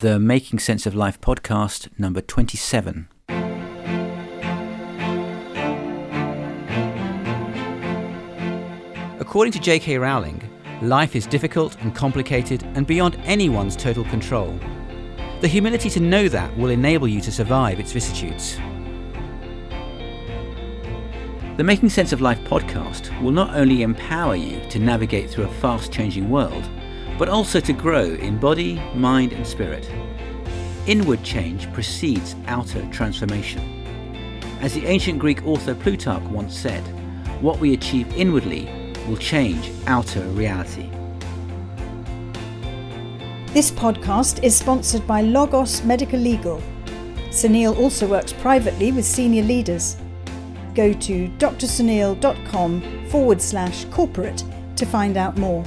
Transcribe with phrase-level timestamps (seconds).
[0.00, 3.08] the Making Sense of Life podcast, number 27.
[9.18, 9.98] According to J.K.
[9.98, 10.40] Rowling,
[10.82, 14.56] life is difficult and complicated and beyond anyone's total control.
[15.40, 18.56] The humility to know that will enable you to survive its vicissitudes.
[21.56, 25.54] The Making Sense of Life podcast will not only empower you to navigate through a
[25.54, 26.70] fast changing world,
[27.18, 29.90] but also to grow in body, mind, and spirit.
[30.86, 33.60] Inward change precedes outer transformation.
[34.60, 36.82] As the ancient Greek author Plutarch once said,
[37.42, 40.88] what we achieve inwardly will change outer reality.
[43.52, 46.62] This podcast is sponsored by Logos Medical Legal.
[47.30, 49.96] Sunil also works privately with senior leaders.
[50.74, 54.44] Go to drsunil.com forward slash corporate
[54.76, 55.64] to find out more.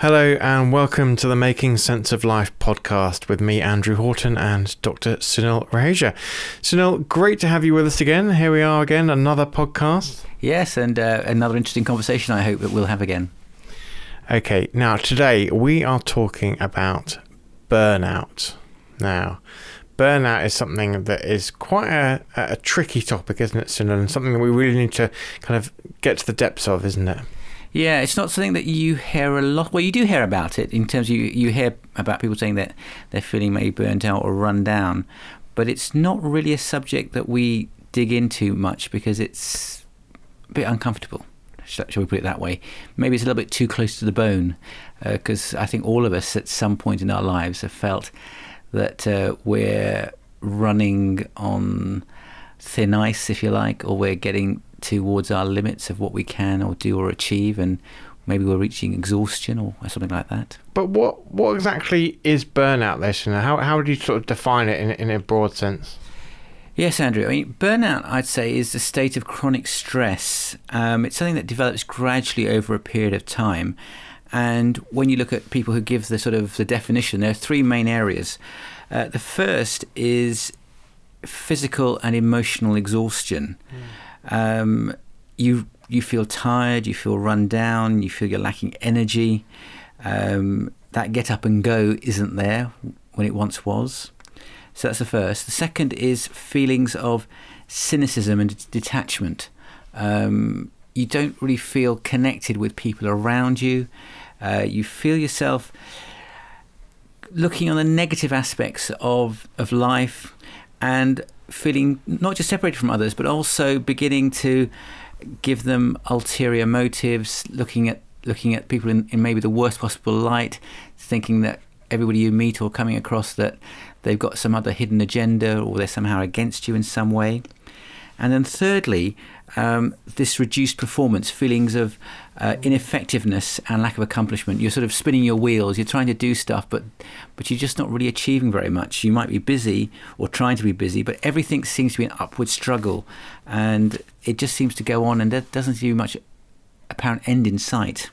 [0.00, 4.80] Hello and welcome to the Making Sense of Life podcast with me, Andrew Horton, and
[4.80, 5.16] Dr.
[5.16, 6.14] Sunil Raheja.
[6.62, 8.32] Sunil, great to have you with us again.
[8.36, 10.24] Here we are again, another podcast.
[10.40, 13.30] Yes, and uh, another interesting conversation I hope that we'll have again.
[14.30, 17.18] Okay, now today we are talking about
[17.68, 18.54] burnout.
[19.00, 19.40] Now,
[19.98, 23.98] burnout is something that is quite a, a tricky topic, isn't it, Sunil?
[23.98, 25.10] And something that we really need to
[25.42, 27.18] kind of get to the depths of, isn't it?
[27.72, 29.72] Yeah, it's not something that you hear a lot.
[29.72, 32.56] Well, you do hear about it in terms of you, you hear about people saying
[32.56, 32.74] that
[33.10, 35.04] they're feeling maybe burnt out or run down,
[35.54, 39.86] but it's not really a subject that we dig into much because it's
[40.48, 41.24] a bit uncomfortable.
[41.64, 42.60] Shall we put it that way?
[42.96, 44.56] Maybe it's a little bit too close to the bone
[45.04, 48.10] because uh, I think all of us at some point in our lives have felt
[48.72, 50.10] that uh, we're
[50.40, 52.04] running on
[52.58, 56.62] thin ice, if you like, or we're getting towards our limits of what we can
[56.62, 57.78] or do or achieve, and
[58.26, 60.58] maybe we're reaching exhaustion or something like that.
[60.74, 63.40] But what what exactly is burnout, listener?
[63.40, 65.98] How how would you sort of define it in in a broad sense?
[66.76, 67.26] Yes, Andrew.
[67.26, 70.56] I mean, burnout, I'd say, is a state of chronic stress.
[70.70, 73.76] Um, it's something that develops gradually over a period of time.
[74.32, 77.34] And when you look at people who give the sort of the definition, there are
[77.34, 78.38] three main areas.
[78.90, 80.52] Uh, the first is
[81.22, 83.56] physical and emotional exhaustion.
[83.70, 83.80] Mm.
[84.28, 84.94] Um,
[85.36, 89.44] you you feel tired, you feel run down, you feel you're lacking energy.
[90.04, 92.72] Um, that get up and go isn't there
[93.14, 94.10] when it once was.
[94.74, 95.46] So that's the first.
[95.46, 97.26] The second is feelings of
[97.68, 99.48] cynicism and detachment.
[99.94, 103.88] Um, you don't really feel connected with people around you.
[104.40, 105.72] Uh, you feel yourself
[107.32, 110.34] looking on the negative aspects of of life
[110.80, 114.70] and feeling not just separated from others, but also beginning to
[115.42, 120.12] give them ulterior motives, looking at looking at people in, in maybe the worst possible
[120.12, 120.60] light,
[120.98, 121.60] thinking that
[121.90, 123.58] everybody you meet or coming across that
[124.02, 127.42] they've got some other hidden agenda or they're somehow against you in some way.
[128.18, 129.16] And then thirdly,
[129.56, 131.98] um, this reduced performance, feelings of
[132.40, 134.60] uh, ineffectiveness and lack of accomplishment.
[134.60, 135.76] You're sort of spinning your wheels.
[135.76, 136.82] You're trying to do stuff, but
[137.36, 139.04] but you're just not really achieving very much.
[139.04, 142.12] You might be busy or trying to be busy, but everything seems to be an
[142.18, 143.04] upward struggle,
[143.46, 146.16] and it just seems to go on, and there doesn't seem to be much
[146.88, 148.10] apparent end in sight.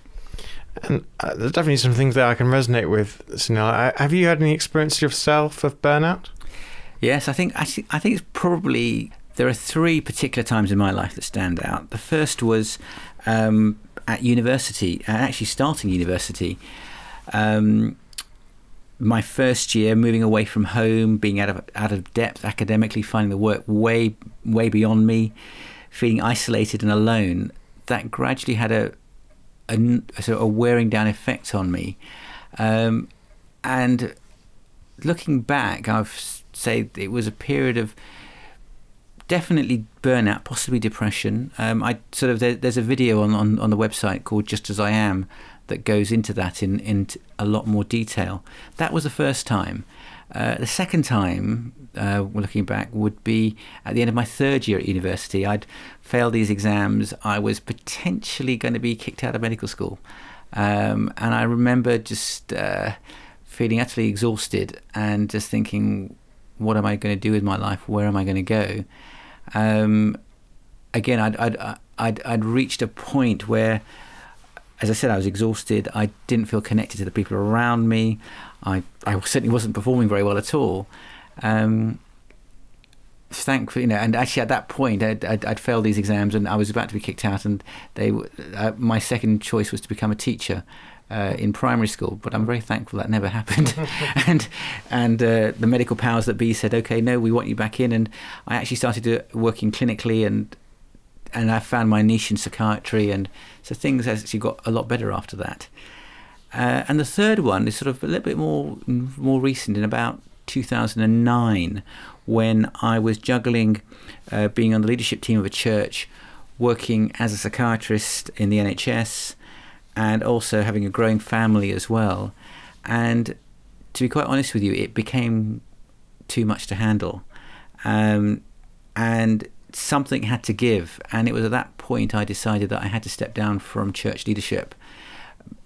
[0.83, 3.25] And uh, there's definitely some things that I can resonate with.
[3.29, 6.29] Sunil, have you had any experience yourself of burnout?
[6.99, 10.91] Yes, I think actually, I think it's probably there are three particular times in my
[10.91, 11.91] life that stand out.
[11.91, 12.77] The first was
[13.25, 16.57] um, at university, actually starting university.
[17.33, 17.97] Um,
[18.99, 23.29] my first year, moving away from home, being out of out of depth academically, finding
[23.29, 25.33] the work way way beyond me,
[25.89, 27.51] feeling isolated and alone.
[27.87, 28.93] That gradually had a
[29.69, 31.97] a, a sort of a wearing down effect on me,
[32.57, 33.09] um,
[33.63, 34.15] and
[35.03, 37.95] looking back, I've say it was a period of
[39.27, 41.51] definitely burnout, possibly depression.
[41.57, 44.69] Um, I sort of there, there's a video on, on, on the website called Just
[44.69, 45.27] as I Am
[45.67, 47.07] that goes into that in in
[47.37, 48.43] a lot more detail.
[48.77, 49.83] That was the first time.
[50.33, 54.67] Uh, the second time, uh, looking back, would be at the end of my third
[54.67, 55.45] year at university.
[55.45, 55.65] I'd
[56.01, 57.13] failed these exams.
[57.23, 59.99] I was potentially going to be kicked out of medical school,
[60.53, 62.93] um, and I remember just uh,
[63.43, 66.15] feeling utterly exhausted and just thinking,
[66.57, 67.87] "What am I going to do with my life?
[67.87, 68.83] Where am I going to go?"
[69.53, 70.17] Um,
[70.93, 73.81] again, I'd, I'd, I'd, I'd reached a point where,
[74.81, 75.87] as I said, I was exhausted.
[75.93, 78.19] I didn't feel connected to the people around me.
[78.63, 80.87] I, I certainly wasn't performing very well at all.
[81.41, 81.99] Um,
[83.29, 86.47] thankfully, you know, and actually at that point, I'd, I'd, I'd, failed these exams and
[86.47, 87.63] I was about to be kicked out, and
[87.95, 88.11] they,
[88.55, 90.63] uh, my second choice was to become a teacher.
[91.09, 93.73] Uh, in primary school, but I'm very thankful that never happened.
[94.27, 94.45] and
[94.91, 97.93] and uh, the medical powers that be said, okay, no, we want you back in.
[97.93, 98.09] And
[98.45, 100.53] I actually started working clinically, and
[101.33, 103.29] and I found my niche in psychiatry, and
[103.63, 105.69] so things actually got a lot better after that.
[106.53, 109.85] Uh, and the third one is sort of a little bit more more recent, in
[109.85, 111.83] about 2009,
[112.25, 113.81] when I was juggling
[114.31, 116.09] uh, being on the leadership team of a church,
[116.57, 119.35] working as a psychiatrist in the NHS,
[119.97, 122.31] and also having a growing family as well.
[122.85, 123.35] And
[123.93, 125.61] to be quite honest with you, it became
[126.27, 127.23] too much to handle.
[127.83, 128.43] Um,
[128.95, 131.01] and something had to give.
[131.11, 133.91] And it was at that point I decided that I had to step down from
[133.91, 134.75] church leadership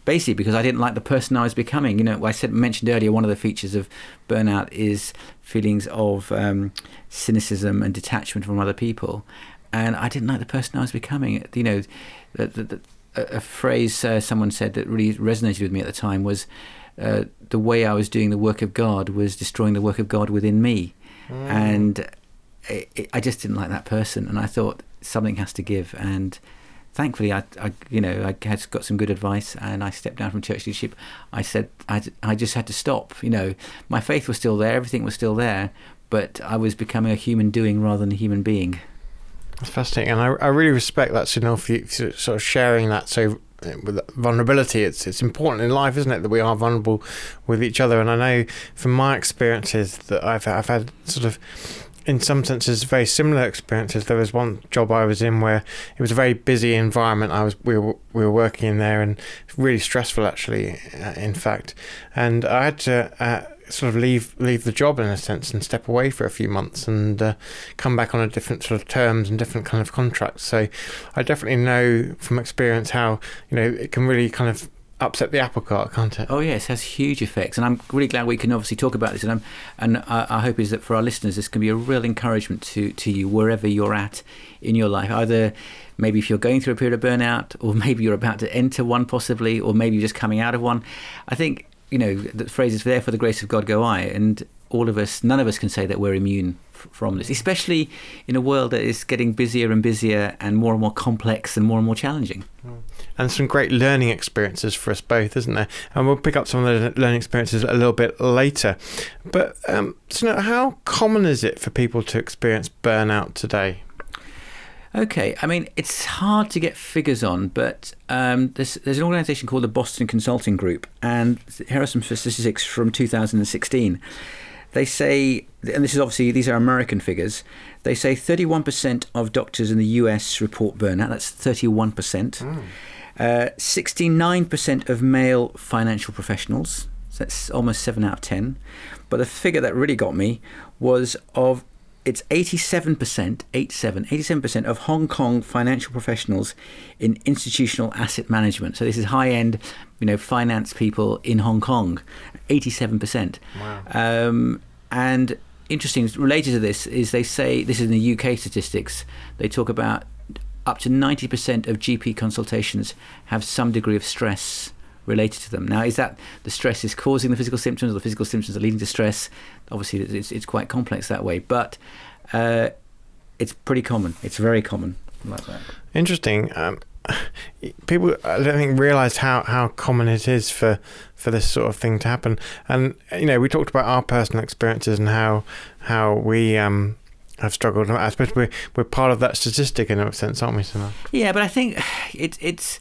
[0.06, 1.98] basically because I didn't like the person I was becoming.
[1.98, 3.88] You know, I said mentioned earlier one of the features of
[4.28, 6.72] burnout is feelings of um,
[7.10, 9.26] cynicism and detachment from other people,
[9.72, 11.46] and I didn't like the person I was becoming.
[11.54, 11.82] You know,
[12.34, 12.80] the, the, the,
[13.16, 16.48] a phrase uh, someone said that really resonated with me at the time was.
[17.02, 20.10] Uh, the way I was doing the work of God was destroying the work of
[20.10, 20.94] God within me,
[21.30, 21.50] mm.
[21.50, 22.00] and
[22.68, 24.28] it, it, I just didn't like that person.
[24.28, 26.38] And I thought something has to give, and
[26.94, 30.32] thankfully, I, I, you know, I had got some good advice, and I stepped down
[30.32, 30.96] from church leadership.
[31.32, 33.16] I said I, I just had to stop.
[33.24, 33.56] You know,
[33.90, 35.72] my faith was still there, everything was still there,
[36.10, 38.80] but I was becoming a human doing rather than a human being.
[39.64, 43.40] Fascinating, and I, I really respect that, Sunil, for you sort of sharing that so
[43.64, 47.04] uh, with vulnerability it's it's important in life isn't it that we are vulnerable
[47.46, 51.38] with each other and I know from my experiences that I've I've had sort of
[52.06, 54.06] in some senses very similar experiences.
[54.06, 55.64] There was one job I was in where
[55.98, 57.32] it was a very busy environment.
[57.32, 59.20] I was we were we were working in there and
[59.58, 61.76] really stressful actually, uh, in fact.
[62.16, 65.64] And I had to uh, sort of leave leave the job in a sense and
[65.64, 67.34] step away for a few months and uh,
[67.78, 70.44] come back on a different sort of terms and different kind of contracts.
[70.44, 70.68] So
[71.16, 73.20] I definitely know from experience how
[73.50, 74.70] you know it can really kind of
[75.02, 76.28] upset the apple cart, can't it?
[76.30, 79.14] Oh yes, it has huge effects, and I'm really glad we can obviously talk about
[79.14, 79.24] this.
[79.24, 79.42] And I'm,
[79.78, 82.62] and I, I hope is that for our listeners, this can be a real encouragement
[82.64, 84.24] to to you wherever you're at
[84.62, 85.12] in your life.
[85.12, 85.54] Either
[85.98, 88.86] maybe if you're going through a period of burnout, or maybe you're about to enter
[88.86, 90.84] one, possibly, or maybe you're just coming out of one.
[91.28, 94.00] I think you know the phrase is "there for the grace of God go I,"
[94.00, 97.90] and all of us, none of us can say that we're immune from this, especially
[98.28, 101.66] in a world that is getting busier and busier and more and more complex and
[101.66, 102.44] more and more challenging.
[103.18, 105.68] And some great learning experiences for us both, isn't there?
[105.94, 108.78] And we'll pick up some of the learning experiences a little bit later.
[109.26, 113.84] But um, so, how common is it for people to experience burnout today?
[114.94, 119.48] Okay, I mean it's hard to get figures on, but um, there's, there's an organisation
[119.48, 124.02] called the Boston Consulting Group, and here are some statistics from 2016.
[124.74, 127.44] They say, and this is obviously, these are American figures,
[127.84, 131.10] they say 31% of doctors in the US report burnout.
[131.10, 131.94] That's 31%.
[131.94, 132.64] Mm.
[133.20, 136.88] Uh, 69% of male financial professionals.
[137.10, 138.58] So that's almost 7 out of 10.
[139.10, 140.40] But the figure that really got me
[140.80, 141.66] was of
[142.04, 146.56] it's 87%, 87, 87% of Hong Kong financial professionals
[147.00, 148.76] in institutional asset management.
[148.78, 149.60] So this is high-end,
[150.00, 152.02] you know, finance people in Hong Kong.
[152.50, 153.38] 87%.
[153.60, 153.84] Wow.
[153.94, 154.62] Um,
[154.92, 155.38] and
[155.70, 159.06] interesting, related to this is they say this is in the UK statistics.
[159.38, 160.04] They talk about
[160.66, 162.94] up to 90% of GP consultations
[163.26, 164.74] have some degree of stress
[165.06, 165.68] related to them.
[165.68, 168.60] Now, is that the stress is causing the physical symptoms, or the physical symptoms are
[168.60, 169.30] leading to stress?
[169.72, 171.78] Obviously, it's, it's quite complex that way, but
[172.34, 172.70] uh,
[173.40, 174.16] it's pretty common.
[174.24, 175.62] It's very common like that.
[175.94, 176.56] Interesting.
[176.56, 176.80] Um,
[177.88, 180.80] people, I don't think, realise how, how common it is for
[181.16, 182.40] for this sort of thing to happen.
[182.68, 185.44] And you know, we talked about our personal experiences and how
[185.82, 186.98] how we um,
[187.40, 187.90] have struggled.
[187.90, 190.64] I suppose we're we're part of that statistic in a sense, aren't we?
[190.64, 190.94] Simon?
[191.12, 191.80] Yeah, but I think
[192.14, 192.80] it's it's.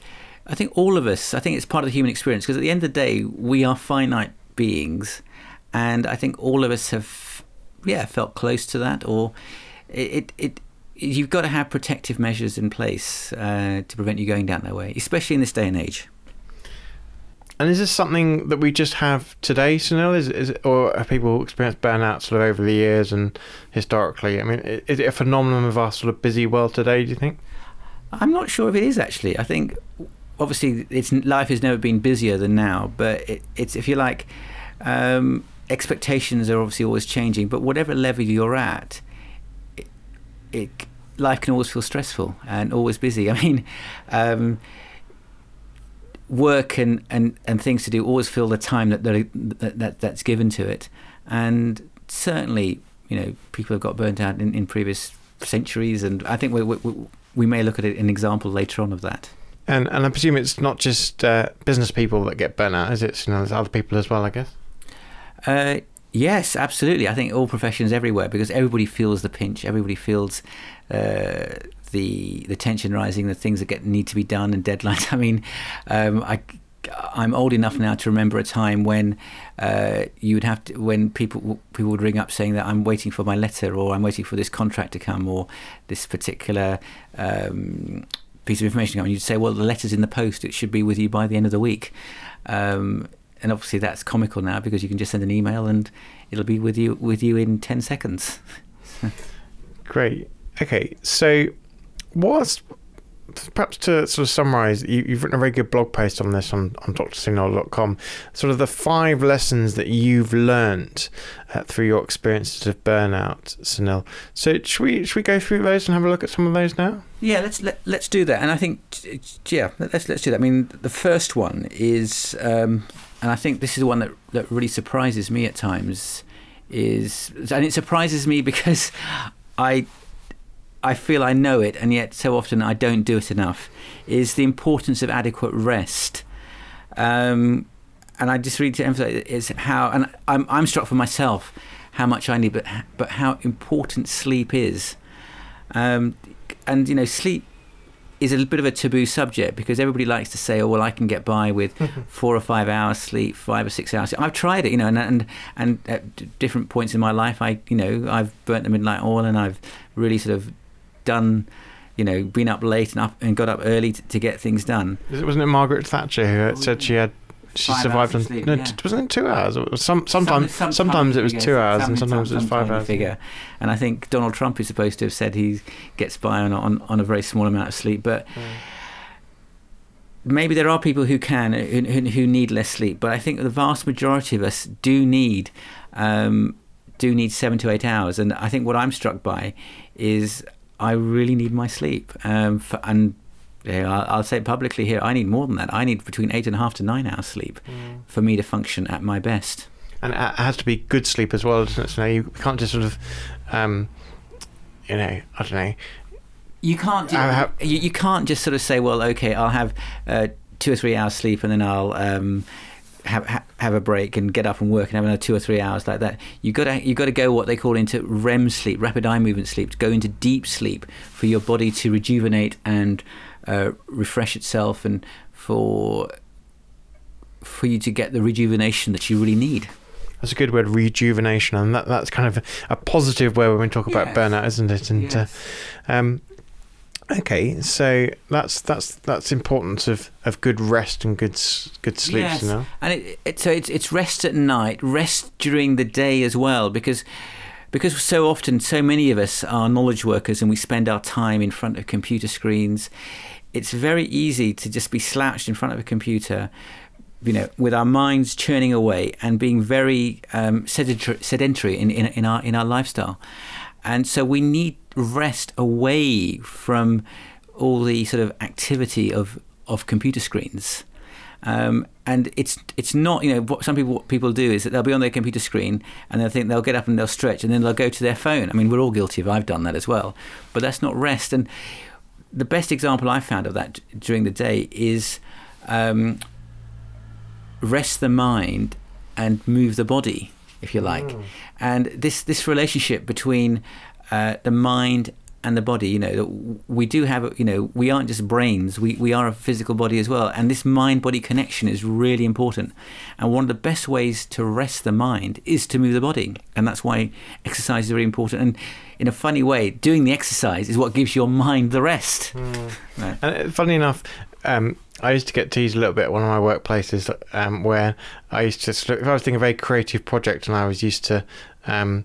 [0.51, 1.33] I think all of us.
[1.33, 3.23] I think it's part of the human experience because at the end of the day,
[3.23, 5.23] we are finite beings,
[5.73, 7.45] and I think all of us have,
[7.85, 9.07] yeah, felt close to that.
[9.07, 9.33] Or
[9.89, 10.61] it it, it
[10.97, 14.75] you've got to have protective measures in place uh, to prevent you going down that
[14.75, 16.09] way, especially in this day and age.
[17.61, 20.17] And is this something that we just have today, Sunil?
[20.17, 23.39] Is, is it, or have people experienced burnout sort of over the years and
[23.71, 24.41] historically?
[24.41, 27.05] I mean, is it a phenomenon of our sort of busy world today?
[27.05, 27.39] Do you think?
[28.13, 29.39] I'm not sure if it is actually.
[29.39, 29.77] I think
[30.41, 34.27] obviously it's life has never been busier than now, but it, it's if you like,
[34.81, 37.49] um, expectations are obviously always changing.
[37.49, 39.03] But whatever level you're at,
[39.77, 39.87] it,
[40.53, 40.71] it
[41.19, 43.31] life can always feel stressful and always busy.
[43.31, 43.65] I mean.
[44.11, 44.59] Um,
[46.29, 50.23] work and, and, and things to do always fill the time that, that, that that's
[50.23, 50.89] given to it.
[51.27, 56.37] And certainly, you know people have got burnt out in, in previous centuries, and I
[56.37, 56.95] think we, we,
[57.35, 59.31] we may look at an example later on of that.
[59.71, 63.05] And and I presume it's not just uh, business people that get burnt out, is
[63.05, 63.25] it?
[63.27, 64.53] You know, there's other people as well, I guess.
[65.47, 67.07] Uh, yes, absolutely.
[67.07, 69.65] I think all professions everywhere because everybody feels the pinch.
[69.65, 70.43] Everybody feels
[70.91, 71.55] uh,
[71.93, 75.13] the the tension rising, the things that get need to be done, and deadlines.
[75.13, 75.45] I mean,
[75.87, 76.41] um, I
[77.15, 79.19] I'm old enough now to remember a time when
[79.61, 83.13] uh, you would have to, when people people would ring up saying that I'm waiting
[83.13, 85.47] for my letter or I'm waiting for this contract to come or
[85.87, 86.81] this particular
[87.17, 88.07] um,
[88.45, 89.01] piece of information.
[89.01, 91.27] And you'd say, well, the letter's in the post; it should be with you by
[91.27, 91.93] the end of the week.
[92.47, 93.09] Um,
[93.43, 95.91] and obviously, that's comical now because you can just send an email and
[96.31, 98.39] it'll be with you with you in ten seconds.
[99.85, 100.31] Great.
[100.61, 101.47] Okay, so
[102.13, 102.63] what's
[103.55, 106.53] perhaps to sort of summarize, you, have written a very good blog post on this
[106.53, 107.97] on, on drsunil.com,
[108.33, 111.09] sort of the five lessons that you've learned
[111.55, 114.05] uh, through your experiences of burnout, Sunil.
[114.35, 116.55] So should we, should we go through those and have a look at some of
[116.55, 117.03] those now?
[117.21, 118.41] Yeah, let's let, let's do that.
[118.41, 118.81] And I think,
[119.51, 120.37] yeah, let's let's do that.
[120.37, 122.87] I mean, the first one is, um,
[123.21, 126.25] and I think this is the one that that really surprises me at times,
[126.71, 128.91] is, and it surprises me because
[129.59, 129.87] I
[130.83, 133.69] I feel I know it, and yet so often I don't do it enough,
[134.07, 136.25] is the importance of adequate rest.
[136.97, 137.67] Um,
[138.19, 141.55] and I just really to emphasize is how, and I'm, I'm struck for myself
[141.93, 142.65] how much I need, but
[142.97, 144.97] but how important sleep is.
[145.75, 146.17] Um,
[146.67, 147.45] and you know, sleep
[148.21, 150.91] is a bit of a taboo subject because everybody likes to say, "Oh, well, I
[150.91, 151.75] can get by with
[152.09, 154.99] four or five hours sleep, five or six hours." I've tried it, you know, and
[154.99, 155.27] and
[155.57, 159.25] and at different points in my life, I you know I've burnt the midnight oil,
[159.25, 159.61] and I've
[159.95, 160.53] really sort of
[161.05, 161.47] done
[161.97, 164.65] you know, been up late and up and got up early to, to get things
[164.65, 164.97] done.
[165.11, 167.11] Wasn't it Margaret Thatcher who said she had
[167.55, 168.67] she survived on sleep, no, yeah.
[168.85, 169.57] wasn't it two hours?
[169.57, 172.39] It was some sometimes Some- sometimes, it was figures, two hours and some- sometimes some-
[172.39, 172.87] it was five hours.
[172.87, 173.19] Figure.
[173.61, 175.61] And I think Donald Trump is supposed to have said he
[175.97, 178.27] gets by on on, on a very small amount of sleep, but.
[180.23, 183.41] Maybe there are people who can who, who who need less sleep, but I think
[183.41, 185.51] the vast majority of us do need
[185.95, 186.57] um,
[186.99, 188.19] do need seven to eight hours.
[188.19, 189.55] And I think what I'm struck by
[189.97, 190.45] is
[190.79, 192.13] I really need my sleep.
[192.23, 193.15] Um, for, and
[193.65, 195.73] yeah, I'll, I'll say it publicly here, I need more than that.
[195.73, 197.61] I need between eight and a half to nine hours sleep
[198.07, 199.69] for me to function at my best.
[200.03, 201.89] And it has to be good sleep as well, doesn't it?
[201.91, 202.97] So you can't just sort of,
[203.53, 203.89] um,
[204.89, 205.75] you know, I don't know.
[206.63, 207.09] You can't.
[207.09, 209.75] Do, have- you, you can't just sort of say, well, okay, I'll have
[210.07, 212.45] uh, two or three hours sleep, and then I'll um,
[213.05, 215.39] have ha- have a break and get up and work and have another two or
[215.39, 216.19] three hours like that.
[216.43, 219.19] You got to you got to go what they call into REM sleep, rapid eye
[219.19, 223.03] movement sleep, to go into deep sleep for your body to rejuvenate and
[223.47, 226.09] uh, refresh itself, and for
[227.43, 229.69] for you to get the rejuvenation that you really need.
[230.21, 233.69] That's a good word, rejuvenation, and that that's kind of a positive way when we
[233.69, 234.17] talk about Yes.
[234.17, 234.91] burnout, isn't it?
[234.91, 235.27] And uh,
[235.89, 236.21] um,
[237.11, 241.41] okay, so that's that's that's importance of, of good rest and good
[241.81, 242.23] good sleep.
[242.25, 242.43] Yes.
[242.43, 246.23] You know, and it, it, so it's it's rest at night, rest during the day
[246.23, 247.03] as well, because
[247.71, 251.41] because so often so many of us are knowledge workers and we spend our time
[251.41, 252.91] in front of computer screens.
[253.53, 256.51] It's very easy to just be slouched in front of a computer,
[257.23, 262.25] you know, with our minds churning away and being very um, sedentary, in, in in
[262.25, 263.21] our in our lifestyle,
[263.85, 267.03] and so we need rest away from
[267.55, 270.85] all the sort of activity of of computer screens.
[271.43, 274.71] Um, and it's it's not you know what some people what people do is that
[274.71, 277.45] they'll be on their computer screen and they'll think they'll get up and they'll stretch
[277.45, 278.51] and then they'll go to their phone.
[278.51, 280.15] I mean we're all guilty of I've done that as well,
[280.53, 281.33] but that's not rest.
[281.33, 281.49] And
[282.33, 285.19] the best example I found of that during the day is
[285.67, 286.19] um,
[287.61, 288.77] rest the mind
[289.17, 290.31] and move the body,
[290.63, 291.17] if you like.
[291.59, 293.63] And this this relationship between
[294.11, 298.09] uh, the mind and the body, you know, we do have, you know, we aren't
[298.09, 300.29] just brains, we, we are a physical body as well.
[300.29, 302.73] And this mind body connection is really important.
[303.19, 306.37] And one of the best ways to rest the mind is to move the body.
[306.55, 307.11] And that's why
[307.47, 308.43] exercise is very important.
[308.43, 308.59] And
[308.99, 312.35] in a funny way, doing the exercise is what gives your mind the rest.
[312.99, 313.17] Right.
[313.23, 314.03] and uh, funny enough,
[314.45, 317.63] um, I used to get teased a little bit at one of my workplaces um,
[317.63, 317.95] where
[318.31, 321.05] I used to if I was doing a very creative project and I was used
[321.07, 321.25] to
[321.67, 322.05] um,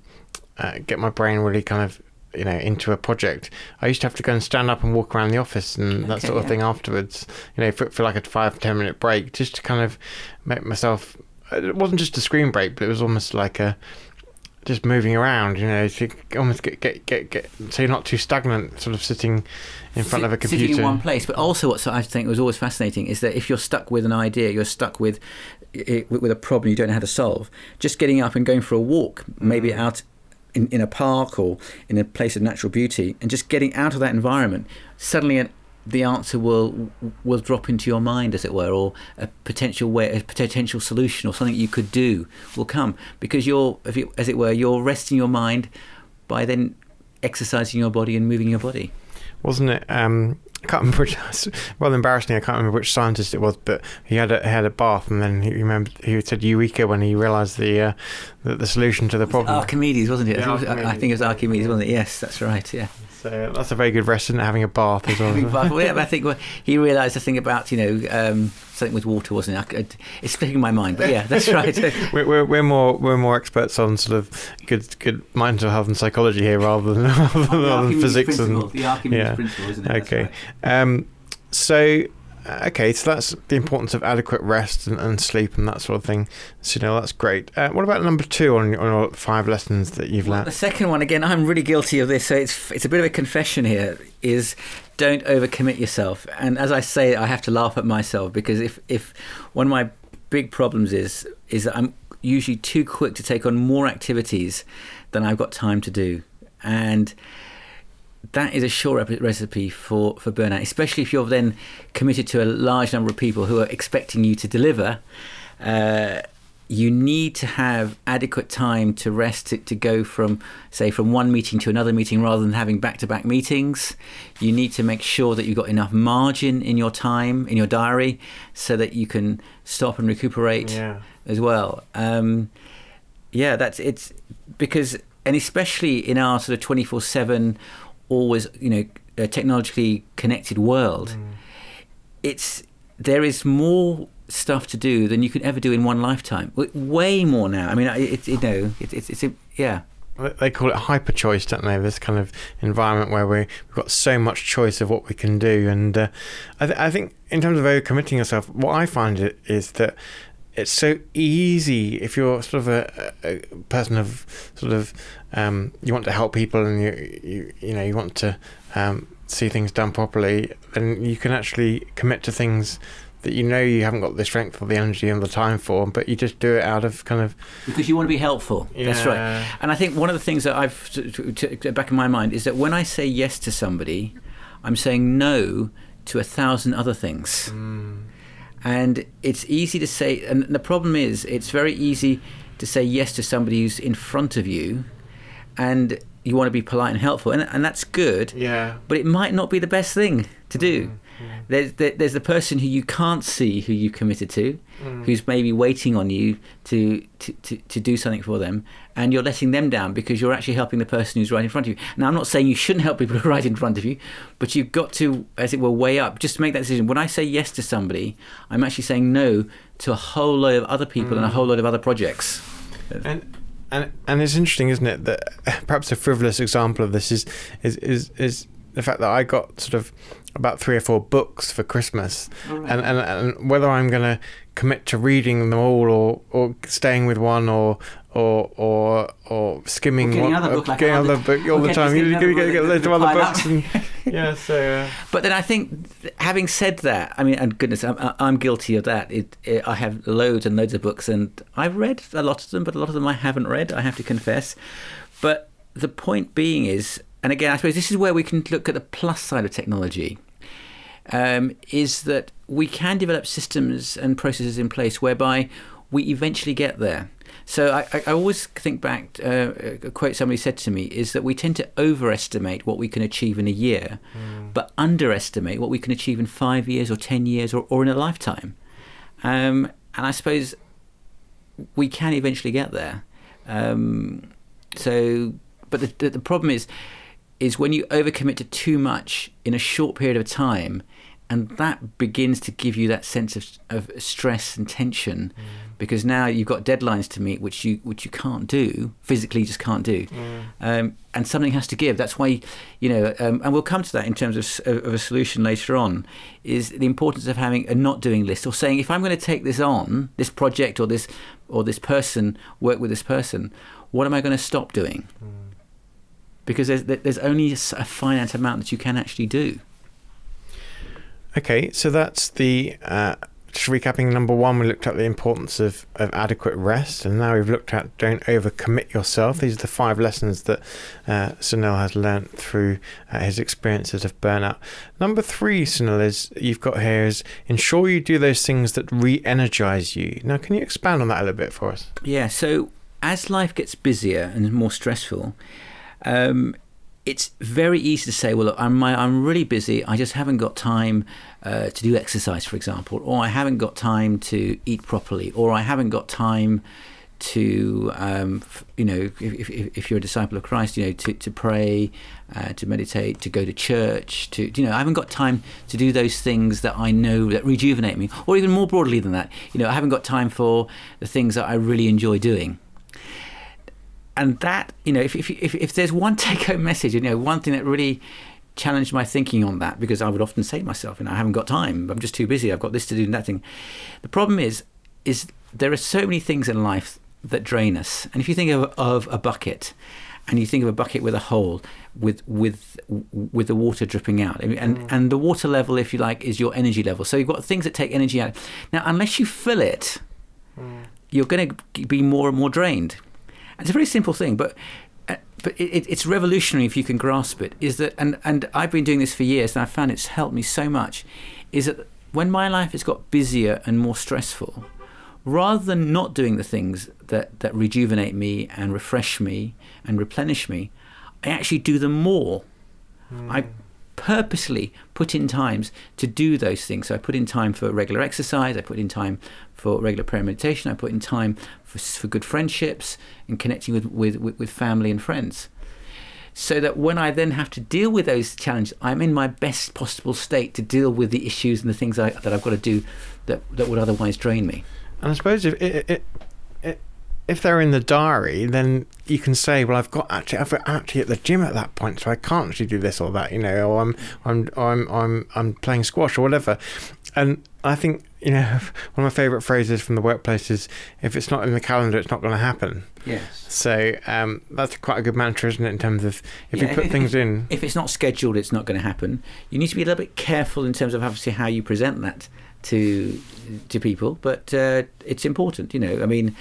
[0.57, 2.01] uh, get my brain really kind of
[2.37, 3.49] you know into a project
[3.81, 6.05] i used to have to go and stand up and walk around the office and
[6.05, 6.49] that sort of yeah.
[6.49, 7.25] thing afterwards
[7.55, 9.97] you know for, for like a five ten minute break just to kind of
[10.45, 11.17] make myself
[11.51, 13.77] it wasn't just a screen break but it was almost like a
[14.65, 18.17] just moving around you know to almost get get get, get so you're not too
[18.17, 19.43] stagnant sort of sitting
[19.95, 21.25] in front Sit- of a computer Sitting in one place.
[21.25, 24.11] But also, what I think was always fascinating is that if you're stuck with an
[24.11, 25.19] idea, you're stuck with
[25.73, 27.49] i- with a problem you don't know how to solve.
[27.79, 29.77] Just getting up and going for a walk, maybe Mm.
[29.77, 30.01] out
[30.55, 31.57] in, in a park or
[31.89, 34.65] in a place of natural beauty and just getting out of that environment,
[34.97, 35.49] suddenly an,
[35.85, 36.89] the answer will
[37.23, 41.29] will drop into your mind, as it were, or a potential way, a potential solution,
[41.29, 45.15] or something you could do will come because you're, you, as it were, you're resting
[45.15, 45.69] your mind
[46.27, 46.75] by then
[47.21, 48.91] exercising your body and moving your body.
[49.43, 49.83] Wasn't it?
[49.89, 51.17] Um, I can't remember which.
[51.79, 54.65] Well, embarrassingly, I can't remember which scientist it was, but he had a he had
[54.65, 57.93] a bath, and then he remembered he said eureka when he realised the, uh,
[58.43, 59.55] the the solution to the problem.
[59.55, 60.37] Archimedes, wasn't it?
[60.39, 60.87] Yeah, I think it was- Archimedes.
[60.87, 61.91] I think it was Archimedes, wasn't it?
[61.91, 62.73] Yes, that's right.
[62.73, 62.87] Yeah.
[63.21, 64.43] So that's a very good rest, isn't it?
[64.43, 65.33] Having a bath as well.
[65.51, 65.71] Bath.
[65.71, 68.93] Well, yeah, but I think well, he realised the thing about you know um, something
[68.93, 69.97] with water, wasn't it?
[70.21, 71.75] It's slipping my mind, but yeah, that's right.
[72.13, 75.97] We're, we're, we're more we're more experts on sort of good good mental health and
[75.97, 77.03] psychology here rather than,
[77.51, 79.35] rather than physics and the Archimedes yeah.
[79.35, 80.03] principle, isn't it?
[80.03, 80.29] Okay.
[80.63, 80.81] right.
[80.81, 81.07] Um,
[81.51, 82.03] so
[82.67, 86.03] okay, so that's the importance of adequate rest and, and sleep and that sort of
[86.05, 86.27] thing.
[86.61, 87.51] So you know that's great.
[87.57, 90.47] Uh, what about number two on your, on your five lessons that you've Well, learned?
[90.47, 93.05] the second one, again, I'm really guilty of this, so it's it's a bit of
[93.05, 93.97] a confession here.
[94.21, 94.55] Is
[94.97, 96.25] don't overcommit yourself.
[96.39, 99.13] And as I say, I have to laugh at myself because if if
[99.53, 99.89] one of my
[100.29, 104.65] big problems is is that I'm usually too quick to take on more activities
[105.11, 106.23] than I've got time to do,
[106.63, 107.13] and
[108.31, 111.55] that is a sure recipe for, for burnout, especially if you're then
[111.93, 114.99] committed to a large number of people who are expecting you to deliver.
[115.59, 116.21] Uh,
[116.67, 120.39] you need to have adequate time to rest to, to go from,
[120.71, 123.95] say, from one meeting to another meeting rather than having back to back meetings.
[124.39, 127.67] You need to make sure that you've got enough margin in your time, in your
[127.67, 128.19] diary,
[128.55, 131.01] so that you can stop and recuperate Yeah.
[131.27, 131.83] as well.
[131.93, 132.49] Um,
[133.31, 134.11] yeah, that's it's
[134.57, 137.57] because, and especially in our sort of twenty four seven,
[138.09, 138.85] always you know
[139.17, 141.17] uh, technologically connected world,
[142.23, 142.63] it's
[142.97, 146.51] there is more stuff to do than you can ever do in one lifetime.
[146.55, 147.69] Way more now.
[147.69, 149.23] I mean, it's you know, it, it's it's
[149.55, 149.81] yeah.
[150.39, 151.77] They call it hyper choice, don't they?
[151.77, 152.31] This kind of
[152.61, 155.67] environment where we, we've got so much choice of what we can do.
[155.67, 156.07] And uh,
[156.57, 159.93] I, th- I think, in terms of overcommitting yourself, what I find it is that
[160.55, 163.39] it's so easy if you're sort of a, a
[163.69, 164.93] person of sort of
[165.33, 168.37] um, you want to help people and you you, you know you want to
[168.75, 172.79] um, see things done properly, then you can actually commit to things
[173.21, 175.87] that you know you haven't got the strength or the energy and the time for,
[175.87, 178.69] but you just do it out of kind of because you want to be helpful.
[178.75, 179.57] That's right.
[179.61, 182.07] And I think one of the things that I've to, to, to, back in my
[182.07, 184.13] mind is that when I say yes to somebody,
[184.63, 185.71] I'm saying no
[186.05, 187.49] to a thousand other things.
[188.65, 192.19] And it's easy to say, and the problem is, it's very easy
[192.57, 194.83] to say yes to somebody who's in front of you,
[195.55, 198.33] and you want to be polite and helpful, and, and that's good.
[198.33, 198.77] yeah.
[198.87, 200.87] But it might not be the best thing to do.
[200.87, 200.97] Mm.
[201.19, 201.41] Mm.
[201.47, 205.05] There's there, there's the person who you can't see who you committed to, mm.
[205.05, 209.23] who's maybe waiting on you to, to, to, to do something for them, and you're
[209.23, 211.85] letting them down because you're actually helping the person who's right in front of you.
[211.97, 213.97] Now, I'm not saying you shouldn't help people who are right in front of you,
[214.39, 216.19] but you've got to, as it were, weigh up.
[216.19, 216.87] Just to make that decision.
[216.87, 218.17] When I say yes to somebody,
[218.49, 219.45] I'm actually saying no
[219.79, 221.33] to a whole load of other people and a mm.
[221.33, 222.41] whole load of other projects.
[223.03, 223.35] And
[223.71, 225.23] and and it's interesting, isn't it, that
[225.67, 227.25] perhaps a frivolous example of this is
[227.63, 229.91] is is, is the fact that I got sort of
[230.35, 234.19] about three or four books for Christmas, and, and and whether I'm going to
[234.53, 237.77] commit to reading them all or or staying with one or
[238.13, 241.73] or or or skimming Or getting one, another book, like getting another- book all the
[241.73, 241.95] time.
[241.95, 243.45] You get get, another get, loads of other books.
[243.45, 243.63] And,
[244.05, 244.55] yeah, so.
[244.55, 248.75] Uh, But then I think, having said that, I mean, and goodness, I'm, I'm guilty
[248.75, 249.11] of that.
[249.11, 252.51] It, it, I have loads and loads of books, and I've read a lot of
[252.51, 253.71] them, but a lot of them I haven't read.
[253.73, 254.55] I have to confess.
[255.21, 258.69] But the point being is, and again, I suppose this is where we can look
[258.69, 260.19] at the plus side of technology.
[261.11, 265.49] Um, is that we can develop systems and processes in place whereby
[265.89, 267.09] we eventually get there.
[267.45, 269.19] So I, I always think back.
[269.23, 272.87] Uh, a quote somebody said to me is that we tend to overestimate what we
[272.87, 273.97] can achieve in a year,
[274.53, 277.89] but underestimate what we can achieve in five years or ten years or, or in
[277.89, 278.55] a lifetime.
[279.23, 280.53] Um, and I suppose
[281.75, 283.03] we can eventually get there.
[283.47, 284.29] Um,
[284.75, 285.33] so,
[285.71, 286.67] but the, the the problem is,
[287.39, 290.81] is when you overcommit to too much in a short period of time,
[291.29, 295.33] and that begins to give you that sense of, of stress and tension,
[295.77, 299.47] because now you've got deadlines to meet, which you which you can't do physically, you
[299.47, 300.05] just can't do,
[300.61, 301.97] um, and something has to give.
[301.97, 302.41] That's why,
[302.79, 305.75] you know, um, and we'll come to that in terms of, of a solution later
[305.75, 306.05] on.
[306.43, 309.25] Is the importance of having a not doing list or saying if I'm going to
[309.25, 311.07] take this on, this project or this
[311.49, 313.51] or this person, work with this person,
[313.91, 315.07] what am I going to stop doing?
[316.45, 319.59] Because there's there's only a finite amount that you can actually do.
[321.37, 323.15] Okay, so that's the uh,
[323.55, 327.33] just recapping number one, we looked at the importance of, of adequate rest, and now
[327.35, 329.39] we've looked at don't overcommit yourself.
[329.39, 330.59] These are the five lessons that
[331.07, 332.79] uh, Sunil has learnt through
[333.11, 334.57] uh, his experiences of burnout.
[334.99, 339.21] Number three, Sunil, is you've got here is ensure you do those things that re
[339.23, 340.19] energize you.
[340.25, 341.91] Now, can you expand on that a little bit for us?
[342.03, 345.33] Yeah, so as life gets busier and more stressful,
[346.05, 346.55] um,
[347.05, 349.85] it's very easy to say, well, look, I'm, I'm really busy.
[349.85, 351.05] I just haven't got time
[351.43, 355.51] uh, to do exercise, for example, or I haven't got time to eat properly, or
[355.51, 356.63] I haven't got time
[357.17, 358.43] to, um,
[358.75, 361.91] you know, if, if, if, you're a disciple of Christ, you know, to, to pray,
[362.35, 365.77] uh, to meditate, to go to church, to, you know, I haven't got time to
[365.77, 369.31] do those things that I know that rejuvenate me, or even more broadly than that,
[369.53, 370.67] you know, I haven't got time for
[370.99, 372.59] the things that I really enjoy doing
[374.17, 377.17] and that you know if, if if if there's one take home message you know
[377.17, 378.01] one thing that really
[378.55, 381.15] challenged my thinking on that because I would often say to myself you know I
[381.15, 381.89] haven't got time.
[381.89, 382.51] I'm just too busy.
[382.51, 383.43] I've got this to do and that thing.
[384.01, 384.63] The problem is
[385.03, 388.07] is there are so many things in life that drain us.
[388.13, 389.73] And if you think of, of a bucket
[390.27, 391.61] and you think of a bucket with a hole
[391.95, 392.79] with with
[393.11, 394.87] with the water dripping out and mm.
[394.89, 397.05] and the water level if you like is your energy level.
[397.05, 398.35] So you've got things that take energy out.
[398.73, 399.99] Now unless you fill it
[400.59, 400.83] mm.
[401.09, 402.97] you're going to be more and more drained
[403.59, 404.55] it's a very simple thing, but
[405.07, 407.53] uh, but it, it's revolutionary if you can grasp it.
[407.59, 410.33] Is that and and I've been doing this for years, and I found it's helped
[410.33, 411.05] me so much.
[411.51, 414.65] Is that when my life has got busier and more stressful,
[415.23, 420.49] rather than not doing the things that that rejuvenate me and refresh me and replenish
[420.49, 420.71] me,
[421.23, 422.43] I actually do them more.
[423.13, 423.31] Mm.
[423.31, 423.45] I
[424.05, 426.85] purposely put in times to do those things.
[426.85, 429.19] So I put in time for regular exercise, I put in time
[429.55, 433.73] for regular prayer and meditation, I put in time for, for good friendships and connecting
[433.73, 435.49] with, with, with family and friends.
[436.35, 439.73] So that when I then have to deal with those challenges, I'm in my best
[439.73, 442.57] possible state to deal with the issues and the things I, that I've got to
[442.57, 442.83] do
[443.25, 444.63] that, that would otherwise drain me.
[445.01, 446.03] And I suppose if it, it, it,
[447.27, 451.01] if they're in the diary, then you can say, "Well, I've got actually, I've actually
[451.01, 453.39] at the gym at that point, so I can't actually do this or that," you
[453.39, 456.57] know, or I'm, I'm, I'm, I'm, I'm playing squash or whatever.
[457.15, 458.41] And I think you know,
[458.95, 460.67] one of my favourite phrases from the workplace is,
[461.01, 463.45] "If it's not in the calendar, it's not going to happen." Yes.
[463.47, 465.69] So um, that's quite a good mantra, isn't it?
[465.69, 468.51] In terms of if yeah, you put if, things in, if it's not scheduled, it's
[468.51, 469.23] not going to happen.
[469.49, 472.01] You need to be a little bit careful in terms of obviously how you present
[472.01, 472.27] that
[472.63, 473.21] to
[473.69, 475.73] to people, but uh, it's important.
[475.73, 476.35] You know, I mean,